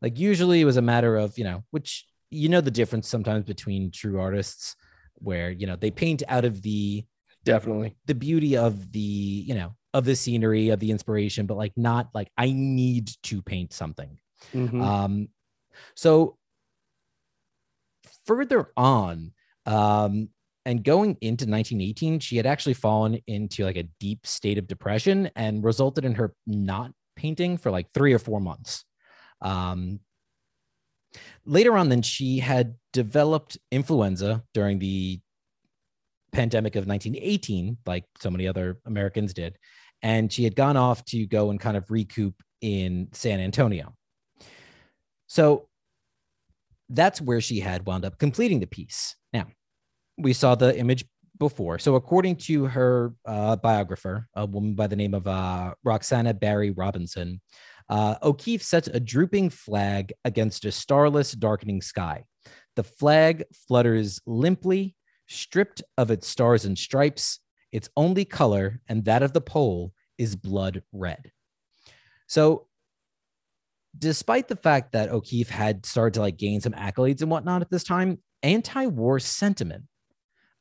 [0.00, 3.44] Like usually it was a matter of, you know, which you know the difference sometimes
[3.44, 4.74] between true artists
[5.16, 7.04] where, you know, they paint out of the
[7.44, 7.96] Definitely.
[8.06, 12.08] the beauty of the you know of the scenery of the inspiration but like not
[12.14, 14.18] like i need to paint something
[14.54, 14.80] Mhm.
[14.82, 15.28] um
[15.94, 16.38] so
[18.26, 19.32] further on
[19.66, 20.28] um
[20.64, 25.30] and going into 1918 she had actually fallen into like a deep state of depression
[25.36, 28.84] and resulted in her not painting for like three or four months
[29.40, 30.00] um
[31.44, 35.20] later on then she had developed influenza during the
[36.32, 39.58] pandemic of 1918 like so many other americans did.
[40.04, 43.94] And she had gone off to go and kind of recoup in san antonio.
[45.26, 45.68] So
[46.88, 49.16] that's where she had wound up completing the piece.
[49.32, 49.46] Now
[50.18, 51.04] we saw the image
[51.38, 51.78] before.
[51.78, 56.70] So according to her uh, biographer a woman by the name of uh, roxana barry
[56.70, 57.40] robinson
[57.88, 62.24] uh, o'keeffe sets a drooping flag against a starless darkening sky.
[62.76, 64.96] The flag flutters limply
[65.28, 67.40] stripped of its stars and stripes,
[67.72, 71.32] its only color, and that of the pole, is blood red.
[72.26, 72.66] So,
[73.96, 77.70] despite the fact that O'Keeffe had started to like gain some accolades and whatnot at
[77.70, 79.84] this time, anti-war sentiment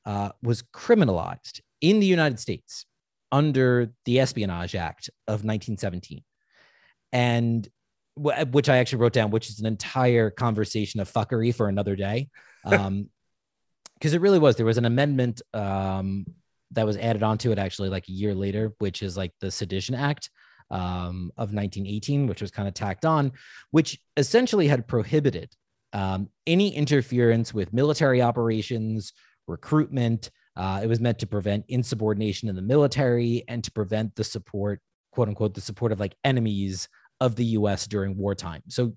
[0.06, 2.86] uh, was criminalized in the United States
[3.32, 6.24] under the Espionage Act of 1917,
[7.14, 7.68] and
[8.16, 11.96] wh- which I actually wrote down, which is an entire conversation of fuckery for another
[11.96, 12.30] day.
[12.66, 13.10] Um,
[14.02, 16.26] because it really was there was an amendment um,
[16.72, 19.94] that was added onto it actually like a year later which is like the sedition
[19.94, 20.32] act
[20.72, 23.32] um, of 1918 which was kind of tacked on
[23.70, 25.54] which essentially had prohibited
[25.94, 29.14] um, any interference with military operations
[29.48, 34.24] recruitment uh, it was meant to prevent insubordination in the military and to prevent the
[34.24, 34.82] support
[35.12, 36.90] quote unquote the support of like enemies
[37.22, 38.64] of the us during wartime.
[38.68, 38.94] So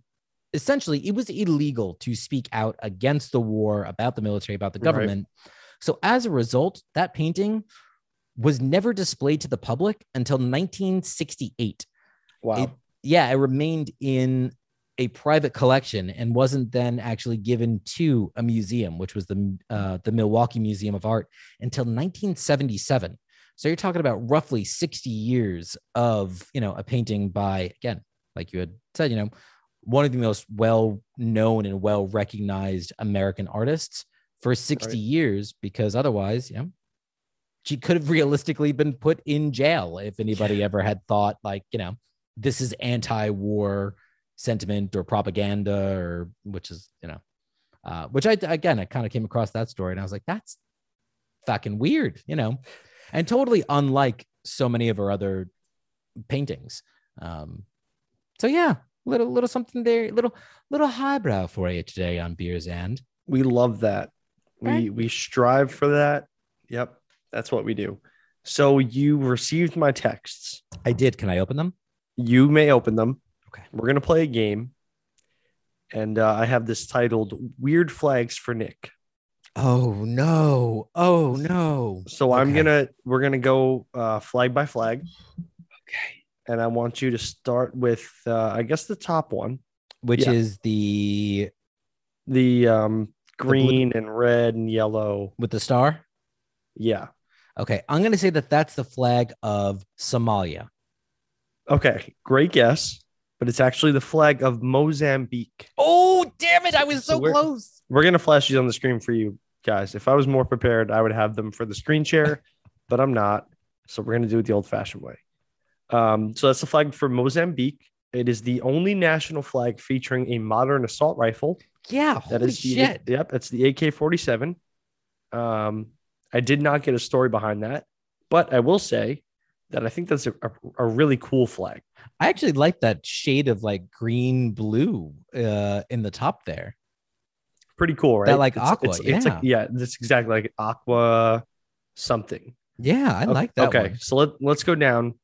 [0.54, 4.78] essentially it was illegal to speak out against the war about the military about the
[4.78, 4.84] Right.
[4.92, 5.26] government
[5.80, 7.64] so as a result that painting
[8.36, 11.86] was never displayed to the public until 1968
[12.42, 12.62] Wow.
[12.62, 12.70] it-
[13.02, 14.52] yeah it remained in
[14.98, 19.98] a private collection and wasn't then actually given to a museum which was the uh,
[20.04, 21.26] the milwaukee museum of art
[21.60, 23.18] until 1977
[23.56, 28.00] so you're talking about roughly 60 years of you know a painting by again
[28.36, 29.30] like you had said you know
[29.84, 34.04] one of the most well known and well recognized American artists
[34.42, 34.96] for 60 Right.
[34.96, 36.70] years because otherwise, you know,
[37.64, 41.78] she could have realistically been put in jail if anybody ever had thought like, you
[41.78, 41.96] know,
[42.36, 43.94] this is anti-war
[44.36, 47.20] sentiment or propaganda or which is, you know,
[47.84, 50.24] uh, which I again I kind of came across that story and I was like,
[50.26, 50.58] that's
[51.46, 52.58] fucking weird, you know,
[53.12, 55.48] and totally unlike so many of her other
[56.28, 56.82] paintings.
[57.20, 57.64] Um,
[58.40, 60.34] so yeah, little little something there, little
[60.70, 64.10] little highbrow for you today on Beers and we love that.
[64.60, 64.94] We Right.
[64.94, 66.26] we strive for that.
[66.68, 66.94] Yep.
[67.32, 68.00] That's what we do.
[68.44, 70.62] So you received my texts.
[70.84, 71.16] I did.
[71.18, 71.74] Can I open them?
[72.16, 73.20] You may open them.
[73.48, 73.62] Okay.
[73.72, 74.70] We're gonna play a game.
[75.92, 78.90] and uh, I have this titled "Weird Flags for Nick."
[79.56, 80.88] Oh no!
[80.94, 82.02] Oh no!
[82.08, 85.42] So I'm gonna we're gonna go uh, flag by flag, Okay.
[86.48, 89.60] And I want you to start with uh, I guess the top one,
[90.00, 90.32] Which Yeah.
[90.32, 91.50] is the
[92.26, 95.34] the um, green and red and yellow.
[95.38, 96.00] with the star?
[96.76, 97.08] Yeah.
[97.58, 100.68] Okay, I'm gonna say that that's the flag of Somalia.
[101.70, 102.14] Okay.
[102.24, 103.00] Great guess,
[103.38, 105.68] but it's actually the flag of Mozambique.
[105.78, 106.74] Oh damn it!
[106.74, 107.82] I was So so we're- close.
[107.88, 109.94] We're gonna flash these on the screen for you guys.
[109.94, 112.42] If I was more prepared, I would have them for the screen share,
[112.88, 113.46] but I'm not.
[113.88, 115.18] So we're gonna do it the old-fashioned way.
[115.94, 117.80] Um, so that's the flag for Mozambique.
[118.12, 121.60] It is the only national flag featuring a modern assault rifle.
[121.88, 122.14] Yeah.
[122.30, 123.02] That holy is the shit.
[123.06, 123.30] yep.
[123.30, 124.56] That's the AK-47.
[125.32, 125.86] Um,
[126.32, 127.84] I did not get a story behind that,
[128.30, 129.22] but I will say
[129.70, 131.82] that I think that's a, a, a really cool flag.
[132.20, 136.76] I actually like that shade of like green blue uh in the top there.
[137.76, 138.26] Pretty cool, right?
[138.26, 141.42] That, like, It's- aqua, It's, it's like yeah, that's exactly like aqua
[141.96, 142.54] something.
[142.78, 143.98] Yeah, I O- like that Okay, one.
[143.98, 145.14] so let, let's go down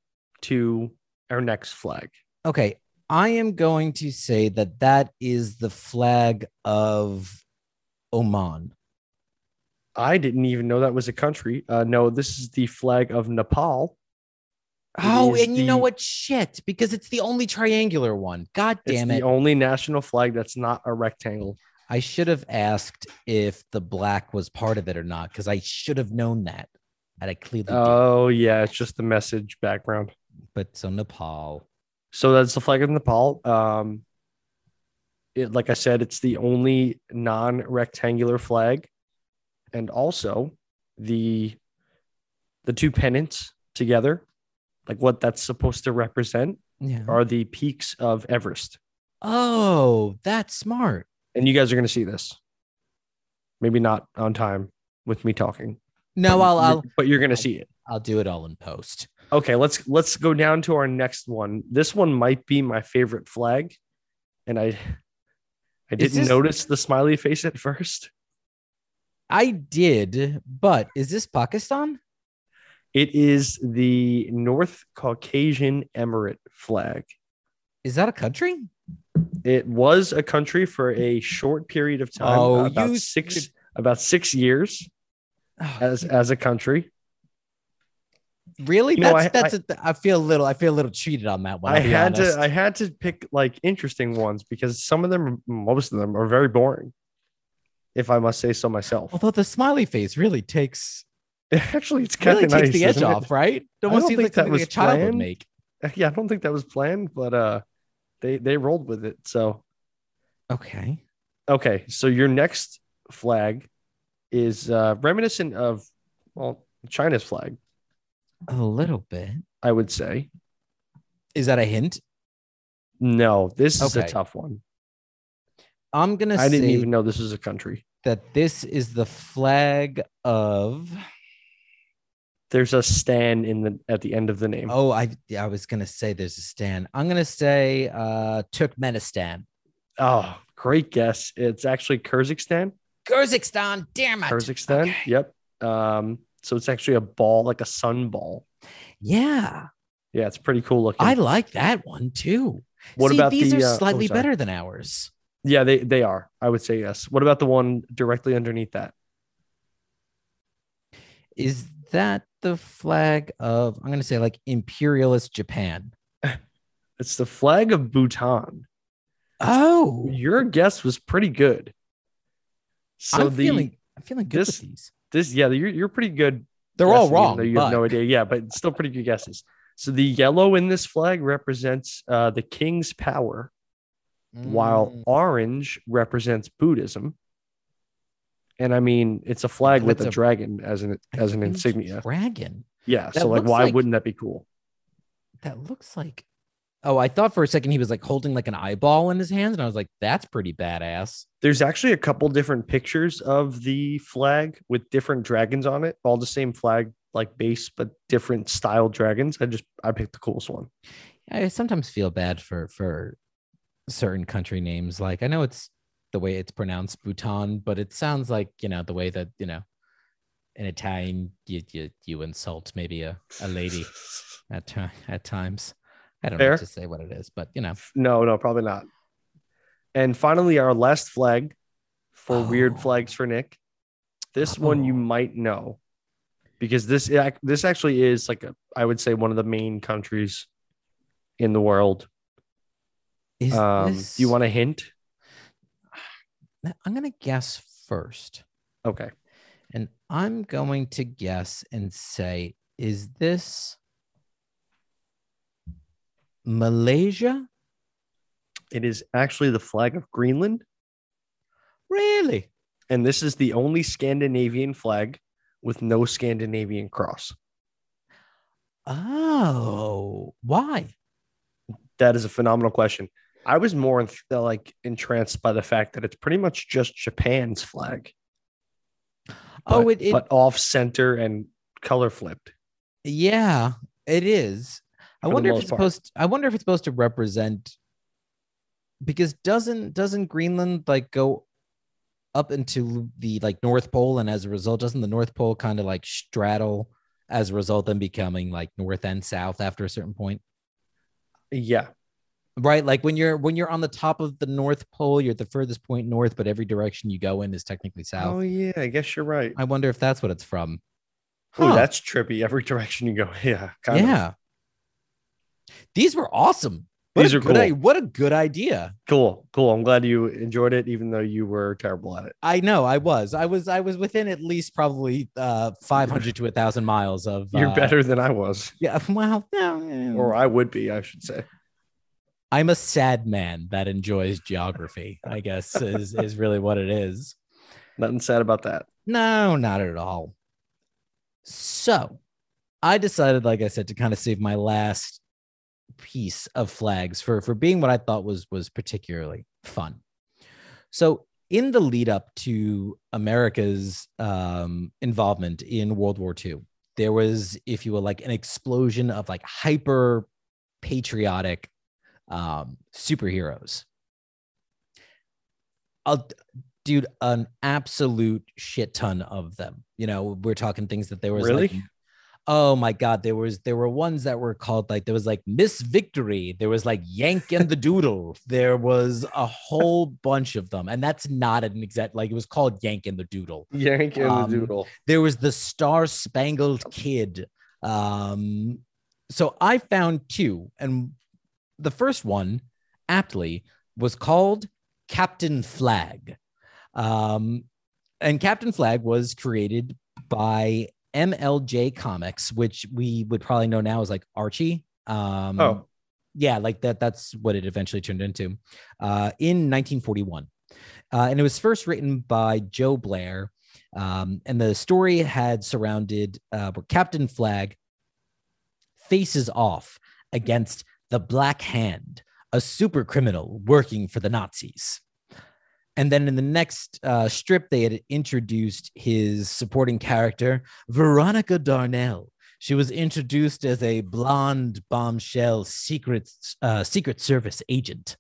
[0.43, 0.91] to
[1.31, 2.11] our next flag.
[2.45, 2.77] Okay,
[3.09, 7.33] I am going to say that that is the flag of
[8.13, 8.73] Oman.
[9.97, 11.65] I didn't even know that was a country.
[11.69, 13.97] Uh, no, this is the flag of Nepal.
[14.99, 16.01] It Oh, and you know what?
[16.01, 18.47] Shit, because it's the only triangular one.
[18.55, 19.15] God damn it.
[19.15, 21.57] It's the only national flag that's not a rectangle.
[21.89, 25.59] I should have asked if the black was part of it or not, because I
[25.59, 26.69] should have known that.
[27.21, 27.75] And I clearly did.
[27.75, 30.13] Oh yeah, it's just the message background.
[30.55, 31.67] But so Nepal.
[32.13, 33.41] So that's the flag of Nepal.
[33.45, 34.03] Um,
[35.35, 38.89] it, like I said, it's the only non-rectangular flag,
[39.73, 40.53] and also
[40.99, 41.55] the
[42.65, 44.25] the two pennants together,
[44.89, 47.05] like what that's supposed to represent, Yeah.
[47.09, 48.79] are the peaks of Everest.
[49.23, 51.07] Oh, that's smart.
[51.35, 52.35] And you guys are going to see this.
[53.61, 54.71] Maybe not on time
[55.07, 55.79] with me talking.
[56.17, 57.69] No, but I'll I'll But you're going to see it.
[57.87, 59.09] I'll do it all in post.
[59.33, 61.63] Okay, let's let's go down to our next one.
[61.71, 63.75] This one might be my favorite flag,
[64.47, 64.77] and I
[65.91, 68.11] I didn't this- notice the smiley face at first.
[69.29, 72.01] I did, but is this Pakistan?
[72.93, 77.05] It is the North Caucasian Emirate flag.
[77.85, 78.57] Is that a country?
[79.45, 84.35] It was a country for a short period of time, Oh, about six about six
[84.35, 84.91] years
[85.61, 86.91] Oh, as as a country.
[88.65, 88.95] Really?
[88.95, 91.27] you know, that's I- that's a, I feel a little I feel a little cheated
[91.27, 91.73] on that one.
[91.73, 92.37] I I'll had honest.
[92.37, 96.17] to I had to pick like interesting ones because some of them, most of them,
[96.17, 96.93] are very boring.
[97.95, 99.13] If I must say so myself.
[99.13, 101.05] Although the smiley face really takes
[101.53, 102.73] Actually, it's kind really of takes nice.
[102.73, 103.15] the edge isn't it?
[103.15, 103.67] off, right?
[103.83, 105.19] I Almost don't seems think like that was a child would planned.
[105.19, 105.47] make.
[105.97, 107.61] Yeah, I don't think that was planned, but uh,
[108.21, 109.17] they they rolled with it.
[109.27, 109.65] So
[110.53, 110.99] Okay.
[111.49, 112.81] okay, so your next
[113.11, 113.67] flag
[114.31, 115.83] is uh, reminiscent of
[116.35, 117.57] well China's flag,
[118.49, 119.31] A little bit.
[119.63, 120.31] I would say.
[121.35, 122.01] Is that a hint?
[122.99, 124.09] No, this is a Okay.
[124.09, 124.63] tough one.
[125.93, 127.85] I'm gonna I didn't say even know this was a country.
[128.05, 130.91] that this is the flag of
[132.51, 134.69] There's a stan in the at the end of the name.
[134.71, 136.89] oh I I was gonna say there's a stand.
[136.95, 139.45] I'm gonna say uh Turkmenistan.
[139.99, 141.33] Oh, great guess.
[141.37, 142.73] It's actually Kyrgyzstan.
[143.07, 144.27] Kyrgyzstan, damn it.
[144.27, 144.95] Kyrgyzstan.
[145.07, 145.35] Yep.
[145.61, 148.47] Um, so it's actually a ball, like a sun ball.
[149.01, 149.69] Yeah,
[150.13, 151.07] Yeah, it's pretty cool looking.
[151.07, 152.63] I like that one too.
[152.97, 154.19] what See, about these the, are uh, oh, slightly sorry.
[154.19, 155.11] better than ours.
[155.45, 156.31] Yeah, they they are.
[156.41, 157.11] I would say yes.
[157.11, 158.93] What about the one directly underneath that?
[161.37, 165.93] Is that the flag of I'm gonna say like imperialist Japan?
[166.99, 168.67] It's the flag of Bhutan.
[169.41, 171.73] Oh, Your guess was pretty good.
[172.99, 174.93] So I'm the feeling I'm feeling good this- with these.
[175.13, 176.47] This yeah, you're you're pretty good.
[176.77, 177.45] They're all guessing, wrong.
[177.45, 178.03] You have no idea.
[178.05, 179.45] Yeah, but still pretty good guesses.
[179.77, 183.51] So the yellow in this flag represents uh, the king's power,
[184.33, 187.17] while Mm, orange represents Buddhism.
[188.59, 192.01] And I mean, it's a flag with a, a- dragon as an as an insignia.
[192.03, 192.65] dragon.
[192.87, 193.07] Yeah.
[193.11, 194.47] that So like, why like- wouldn't that be cool?
[195.43, 196.25] That looks like.
[196.83, 199.29] Oh, I thought for a second he was like holding like an eyeball in his
[199.29, 203.63] hands, and I was like, "That's pretty badass." There's actually a couple different pictures of
[203.63, 208.49] the flag with different dragons on it, all the same flag like base, but different
[208.49, 209.37] style dragons.
[209.41, 210.69] I just I picked the coolest one.
[211.31, 213.17] I sometimes feel bad for for
[213.89, 215.01] certain country names.
[215.01, 215.71] Like I know it's
[216.13, 219.47] the way it's pronounced, Bhutan, but it sounds like you know the way that you
[219.47, 219.61] know
[220.57, 223.85] in Italian you you, you insult maybe a, a lady
[224.51, 224.75] at
[225.09, 225.75] at times.
[226.23, 226.51] I don't know Fair.
[226.53, 228.85] what to say what it is, but you know, No, no, probably not.
[229.95, 231.55] And finally, our last flag
[232.13, 232.43] for Oh.
[232.49, 233.59] weird flags for Nick.
[234.35, 234.97] This one you Oh.
[234.97, 235.81] might know
[236.59, 237.11] because this
[237.43, 240.47] this actually is like a, I would say one of the main countries
[241.39, 242.07] in the world.
[243.41, 244.93] Is Um, this, do you want a hint?
[246.85, 247.57] I'm gonna guess
[247.89, 248.45] first,
[248.85, 249.11] Okay.
[249.73, 253.77] and I'm going to guess and say, is this
[256.45, 257.47] Malaysia?
[258.73, 260.63] It is actually the flag of Greenland,
[261.89, 262.51] Really?
[262.89, 265.19] and this is the only Scandinavian flag
[265.63, 267.33] with no Scandinavian cross.
[268.87, 270.95] Oh, why?
[271.99, 273.09] That is a phenomenal question.
[273.45, 278.13] I was more like entranced by the fact that it's pretty much just Japan's flag.
[279.67, 281.47] oh, but- it, it but off center and
[281.83, 282.53] color flipped.
[283.05, 283.73] yeah,
[284.07, 284.81] it is.
[285.23, 285.79] I wonder if it's part.
[285.81, 286.13] supposed.
[286.17, 287.77] I wonder if it's supposed to represent
[289.05, 291.47] because doesn't doesn't Greenland like go
[292.35, 295.79] up into the like North Pole, and as a result, doesn't the North Pole kind
[295.81, 296.91] of like straddle
[297.29, 300.41] as a result, then becoming like North and South after a certain point?
[301.51, 301.89] Yeah,
[302.57, 305.39] right like when you're when you're on the top of the north pole you're at
[305.39, 308.73] the furthest point north but every direction you go in is technically south Oh yeah,
[308.77, 309.53] I guess you're right.
[309.57, 310.81] i wonder if that's what it's from
[311.59, 312.45] Oh, that's trippy.
[312.45, 313.29] Every direction you go.
[313.43, 313.71] Yeah.
[313.83, 314.35] kind of.
[315.95, 317.63] These were awesome what These are good cool.
[317.65, 319.45] i- what a good idea Cool.
[319.53, 319.73] Cool.
[319.73, 322.37] I'm glad you enjoyed it, even though you were terrible at it.
[322.43, 326.47] i know i was i was i was within at least probably uh 500 to
[326.47, 330.47] a thousand miles of You're uh, better than I was, yeah well no, or I
[330.47, 331.43] would be, I should say.
[332.53, 337.35] i'm a sad man that enjoys geography i guess is is really what it is
[337.99, 338.87] Nothing sad about that.
[339.07, 340.35] No, not at all.
[341.45, 342.19] So
[342.83, 345.20] I decided, like I said, to kind of save my last
[346.01, 350.01] piece of flags for for being what I thought was was particularly fun.
[350.91, 356.61] So in the lead up to America's um, involvement in World War II,
[356.97, 360.27] there was, if you will, like an explosion of like hyper
[360.81, 361.69] patriotic
[362.29, 363.85] um, superheroes.
[366.07, 366.29] I'll,
[366.85, 369.85] dude, an absolute shit ton of them.
[369.99, 371.83] You know, we're talking things that there was like, Really?
[372.47, 375.43] Oh my god, there was there were ones that were called like there was like
[375.47, 380.71] Miss Victory, there was like Yank and the Doodle, there was a whole bunch of
[380.71, 384.17] them, and that's not an exact like it was called Yank and the Doodle Yank
[384.17, 384.87] and Um, the Doodle.
[385.07, 387.47] there was the Star Spangled Kid.
[387.83, 388.81] Um,
[389.31, 391.13] so I found two, and
[391.79, 392.61] the first one,
[393.09, 393.65] aptly,
[393.97, 394.67] was called
[395.09, 396.37] Captain Flag.
[396.95, 397.65] Um,
[398.21, 399.97] and Captain Flag was created
[400.29, 404.85] by MLJ Comics, which we would probably know now as like Archie.
[405.07, 405.87] Um, Oh.
[406.35, 407.01] yeah, like that.
[407.01, 408.57] That's what it eventually turned into
[409.01, 410.47] uh, in 1941.
[411.13, 413.51] Uh, and it was first written by Joe Blair.
[413.97, 417.77] Um, and the story had surrounded uh, where Captain Flag
[419.09, 419.99] faces off
[420.33, 425.01] against the Black Hand, a super criminal working for the Nazis.
[425.97, 432.31] And then in the next uh, strip, they had introduced his supporting character, Veronica Darnell.
[432.59, 436.31] She was introduced as a blonde bombshell secret
[436.63, 438.17] uh, Secret Service agent.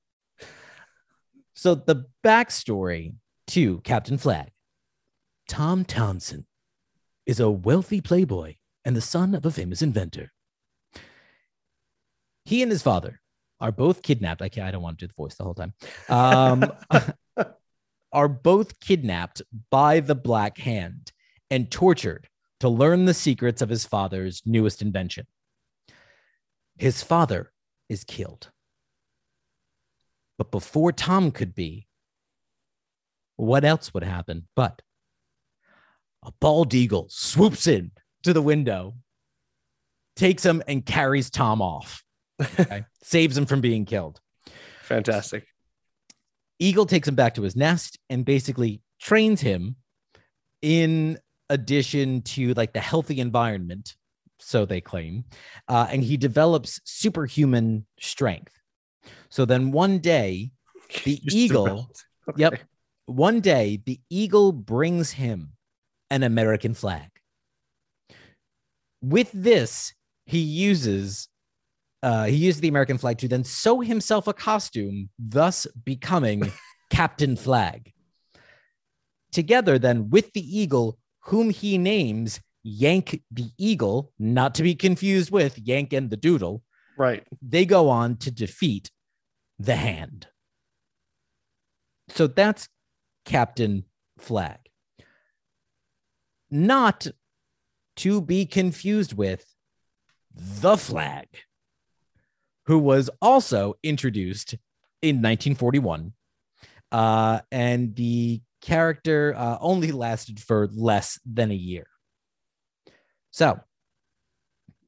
[1.55, 3.14] So the backstory
[3.49, 4.51] to Captain Flag:
[5.47, 6.45] Tom Townsend
[7.27, 10.33] is a wealthy playboy and the son of a famous inventor.
[12.47, 13.21] He and his father
[13.61, 14.43] are both kidnapped.
[14.43, 15.75] I I don't want to do the voice the whole time.
[16.09, 16.64] Um,
[18.12, 21.12] are both kidnapped by the Black Hand
[21.50, 22.28] and tortured
[22.61, 25.26] to learn the secrets of his father's newest invention.
[26.76, 27.52] His father
[27.88, 28.50] is killed.
[30.38, 31.86] But before Tom could be,
[33.36, 34.46] what else would happen?
[34.54, 34.82] But
[36.22, 37.90] a bald eagle swoops in
[38.22, 38.94] to the window,
[40.16, 42.04] takes him, and carries Tom off.
[42.58, 42.84] Okay?
[43.02, 44.18] Saves him from being killed.
[44.84, 45.46] Fantastic.
[46.61, 49.76] Eagle takes him back to his nest and basically trains him
[50.62, 53.96] in addition to like the healthy environment,
[54.38, 55.24] so they claim,
[55.68, 58.52] uh, and he develops superhuman strength.
[59.30, 60.52] So then one day,
[61.04, 62.04] The Just eagle- developed.
[62.36, 62.61] Yep.
[63.06, 65.52] One day, the eagle brings him
[66.11, 67.08] an American flag.
[69.02, 69.94] With this,
[70.26, 71.28] he uses
[72.03, 76.51] uh, he used the American flag to then sew himself a costume, thus becoming
[76.90, 77.92] Captain Flag.
[79.32, 85.30] Together, then, with the eagle, whom he names Yank the Eagle, not to be confused
[85.30, 86.62] with Yank and the Doodle,
[86.98, 87.26] Right.
[87.40, 88.90] they go on to defeat
[89.59, 90.26] the hand.
[92.09, 92.68] So that's
[93.24, 93.84] Captain
[94.18, 94.59] Flag.
[96.51, 97.07] Not
[97.96, 99.44] to be confused with
[100.34, 101.28] the flag,
[102.71, 104.53] who was also introduced
[105.03, 106.12] in 1941.
[106.93, 111.89] Uh, and the character uh, only lasted for less than a year.
[113.33, 113.59] So,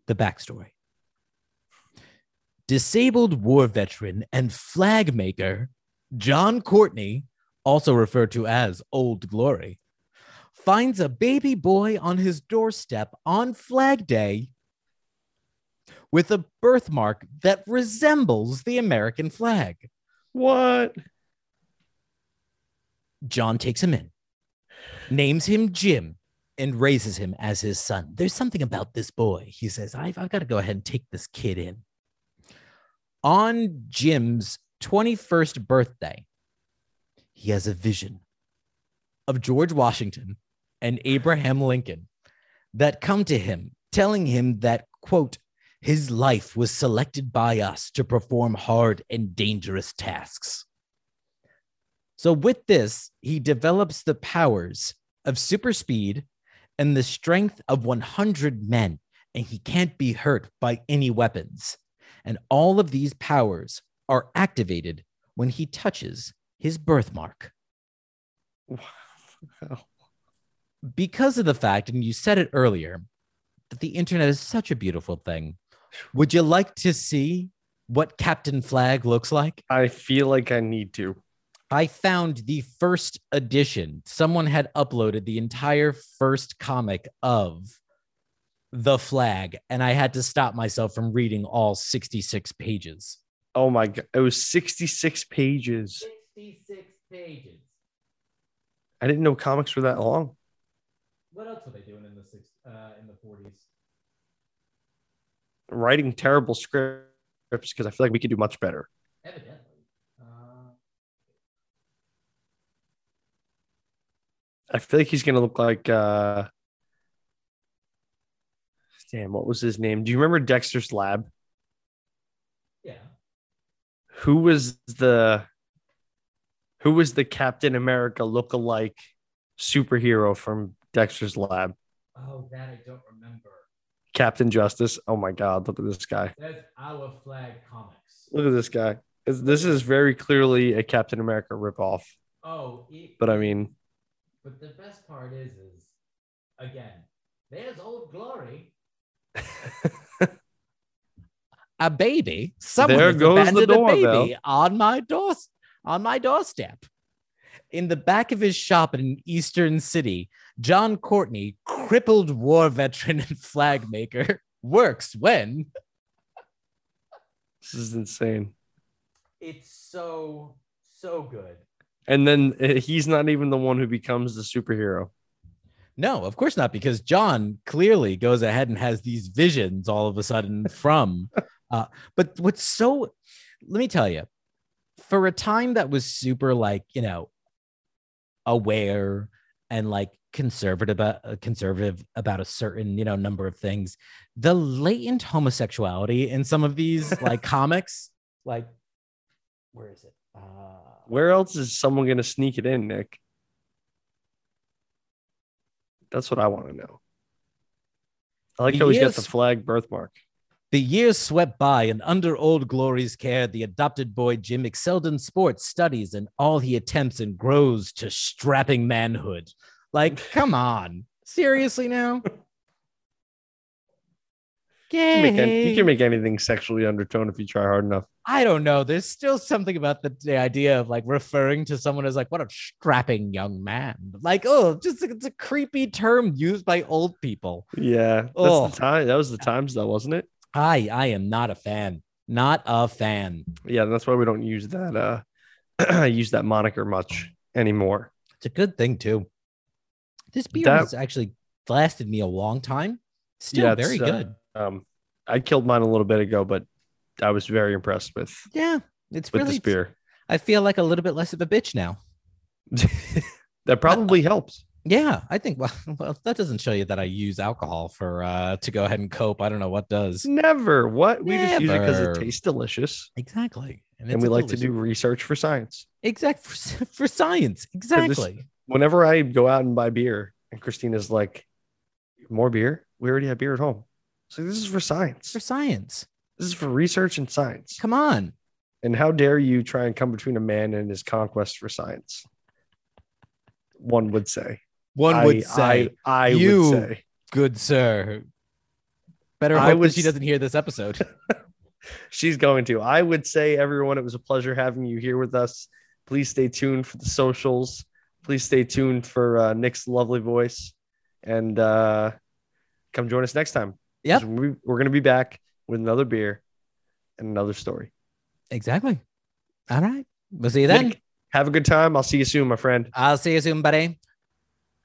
[0.06, 0.68] the backstory
[2.68, 5.68] disabled war veteran and flag maker
[6.16, 7.24] John Courtney,
[7.64, 9.80] also referred to as Old Glory,
[10.54, 14.51] finds a baby boy on his doorstep on Flag Day
[16.12, 19.88] with a birthmark that resembles the American flag.
[20.32, 20.94] What?
[23.26, 24.10] John takes him in,
[25.10, 26.16] names him Jim,
[26.58, 28.10] and raises him as his son.
[28.14, 29.46] There's something about this boy.
[29.48, 31.78] He says, I've, I've got to go ahead and take this kid in.
[33.24, 36.26] On Jim's 21st birthday,
[37.32, 38.20] he has a vision
[39.26, 40.36] of George Washington
[40.80, 42.08] and Abraham Lincoln
[42.74, 45.38] that come to him, telling him that, quote,
[45.82, 50.64] his life was selected by us to perform hard and dangerous tasks.
[52.14, 56.24] So, with this, he develops the powers of super speed
[56.78, 59.00] and the strength of 100 men,
[59.34, 61.76] and he can't be hurt by any weapons.
[62.24, 65.02] And all of these powers are activated
[65.34, 67.50] when he touches his birthmark.
[68.68, 69.80] Wow.
[70.94, 73.02] Because of the fact, and you said it earlier,
[73.70, 75.56] that the internet is such a beautiful thing.
[76.14, 77.50] Would you like to see
[77.86, 79.62] what Captain Flag looks like?
[79.68, 81.16] I feel like I need to.
[81.70, 84.02] I found the first edition.
[84.04, 87.66] Someone had uploaded the entire first comic of
[88.72, 93.18] the flag, and I had to stop myself from reading all 66 pages.
[93.54, 96.02] Oh my god, it was 66 pages.
[96.34, 97.60] 66 pages.
[99.00, 100.36] I didn't know comics were that long.
[101.32, 103.52] What else were they doing in the six, uh, in the 40s?
[105.72, 107.06] Writing terrible scripts
[107.50, 108.88] because I feel like we could do much better.
[109.24, 109.56] Evidently.
[110.20, 110.72] Uh,
[114.70, 116.48] I feel like he's gonna look like uh
[119.12, 120.04] damn, what was his name?
[120.04, 121.28] Do you remember Dexter's Lab?
[122.82, 122.94] yeah.
[124.20, 125.44] Who was the
[126.80, 128.96] who was the Captain America look-alike
[129.58, 131.74] superhero from Dexter's Lab?
[132.16, 133.51] Oh, that I don't remember.
[134.14, 134.98] Captain Justice.
[135.08, 136.34] Oh my god, look at this guy.
[136.38, 138.28] That's our flag comics.
[138.32, 138.96] Look at this guy.
[139.26, 142.02] This- This is very clearly a Captain America ripoff.
[142.44, 143.74] Oh, it, But I mean,
[144.44, 145.84] but the best part is, is
[146.58, 147.04] again,
[147.50, 148.72] there's old glory.
[151.78, 152.54] a baby.
[152.58, 154.38] Someone There goes the abandoned a baby doorbell.
[154.44, 155.34] on my door
[155.84, 156.84] on my doorstep.
[157.70, 160.28] In the back of his shop in an eastern city,
[160.60, 165.66] John Courtney, crippled war veteran and flag maker, works when
[167.60, 168.54] this is insane.
[169.40, 170.56] it's so
[170.94, 171.56] so good.
[172.06, 175.10] And then uh, he's not even the one who becomes the superhero.
[175.96, 180.18] No, of course not, because John clearly goes ahead and has these visions all of
[180.18, 181.30] a sudden from.
[181.72, 181.86] Uh,
[182.18, 183.14] but what's so,
[183.66, 184.24] let me tell you,
[185.08, 187.30] for a time that was super like you know,
[188.44, 189.30] aware
[189.72, 193.96] and like conservative about uh, conservative about a certain you know number of things,
[194.36, 198.10] the latent homosexuality in some of these like comics,
[198.44, 198.68] like
[199.72, 200.12] where is it?
[200.34, 200.40] Uh,
[201.06, 203.18] Where else is someone going to sneak it in, Nick?
[206.10, 207.00] That's what I want to know.
[208.58, 210.14] I like how he's got the flag birthmark.
[210.72, 215.18] The years swept by, and under Old Glory's care, the adopted boy Jim excelled in
[215.18, 219.50] sports, studies, and all he attempts and grows to strapping manhood.
[219.92, 221.04] Like, come on.
[221.26, 222.22] Seriously now?
[224.90, 228.04] You can, make, any- you can make anything sexually undertone if you try hard enough.
[228.26, 228.84] I don't know.
[228.84, 232.40] There's still something about the, the idea of like referring to someone as like, what
[232.42, 233.96] a strapping young man.
[234.20, 237.66] Like, oh, just it's a creepy term used by old people.
[237.76, 238.68] Yeah, that's Oh.
[238.68, 239.06] the time.
[239.06, 240.28] That was the times, though, wasn't it?
[240.54, 242.02] I I am not a fan.
[242.28, 243.44] Not a fan.
[243.64, 245.24] Yeah, that's why we don't use that.
[245.78, 248.12] Uh, use that moniker much anymore.
[248.36, 249.26] It's a good thing too.
[250.32, 251.32] This beer That- has actually
[251.68, 253.00] lasted me a long time.
[253.40, 254.34] Still Yeah, very uh, good.
[254.54, 254.86] Um,
[255.26, 256.64] I killed mine a little bit ago, but
[257.20, 258.78] I was very impressed with Yeah,
[259.10, 259.54] it's with really.
[259.54, 259.96] this beer.
[260.28, 261.98] I feel like a little bit less of a bitch now.
[263.66, 264.64] that probably helps.
[264.84, 265.58] Yeah, I think.
[265.58, 269.00] Well, well, that doesn't show you that I use alcohol for uh to go ahead
[269.00, 269.40] and cope.
[269.40, 270.24] I don't know what does.
[270.24, 270.88] Never.
[270.88, 272.12] What we just use it because Never.
[272.12, 273.10] it tastes delicious.
[273.16, 273.84] Exactly.
[274.00, 275.86] And, it's we like to delicious- do research for science.
[276.02, 277.66] exact for, for science.
[277.74, 278.46] Exactly.
[278.66, 281.46] Whenever I go out and buy beer, and Christina's like,
[282.28, 282.84] "More beer?
[282.98, 283.84] We already have beer at home."
[284.28, 285.30] So this is for science.
[285.30, 286.06] For science.
[286.38, 287.78] This is for research and science.
[287.80, 288.32] Come on.
[288.82, 292.24] And how dare you try and come between a man and his conquest for science?
[293.74, 294.60] One would say.
[294.94, 297.04] One I- would say, I, I you- would say.
[297.30, 298.24] good sir.
[299.40, 300.98] Better I hope was- that she doesn't hear this episode.
[302.10, 302.80] She's going to.
[302.80, 305.66] I would say, everyone, it was a pleasure having you here with us.
[306.06, 307.84] Please stay tuned for the socials.
[308.24, 310.72] Please stay tuned for uh, Nick's lovely voice.
[311.24, 312.12] And uh,
[312.92, 313.74] come join us next time.
[314.04, 316.40] Yeah, We, we're going to be back with another beer
[317.18, 317.92] and another story.
[318.50, 318.98] exactly.
[319.70, 320.06] All right.
[320.32, 320.88] We'll see you then.
[320.90, 321.96] Nick, have a good time.
[321.96, 322.90] I'll see you soon, my friend.
[322.94, 323.98] I'll see you soon, buddy.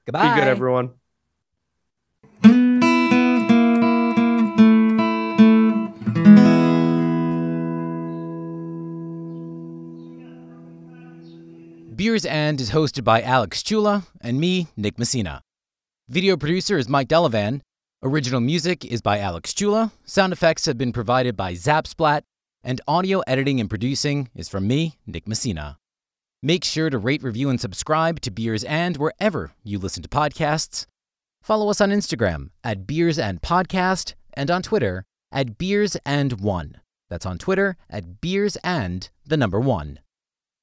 [0.08, 0.34] Goodbye.
[0.34, 0.90] Be good, everyone.
[11.94, 15.42] Beers and is hosted by Alex Chula and me, Nick Messina.
[16.08, 17.60] Video producer is Mike Delavan.
[18.02, 19.92] Original music is by Alex Chula.
[20.06, 22.22] Sound effects have been provided by Zapsplat.
[22.64, 25.78] And audio editing and producing is from me, Nick Messina.
[26.42, 30.86] Make sure to rate, review, and subscribe to Beers and wherever you listen to podcasts.
[31.42, 36.76] Follow us on Instagram at Beers and Podcast and on Twitter at Beers and One.
[37.10, 39.98] That's on Twitter at Beers and the number one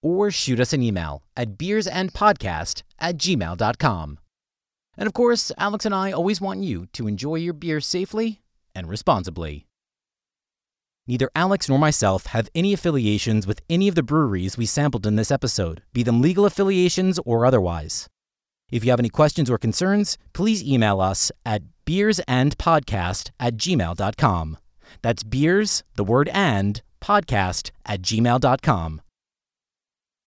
[0.06, 4.20] or shoot us an email at beersandpodcast at gmail.com.
[4.96, 8.44] And of course, Alex and I always want you to enjoy your beer safely
[8.76, 9.66] and responsibly.
[11.08, 15.16] Neither Alex nor myself have any affiliations with any of the breweries we sampled in
[15.16, 18.08] this episode, be them legal affiliations or otherwise.
[18.72, 24.58] If you have any questions or concerns, please email us at beersandpodcast at gmail.com.
[25.04, 29.02] That's beers, the word and, podcast at gmail.com.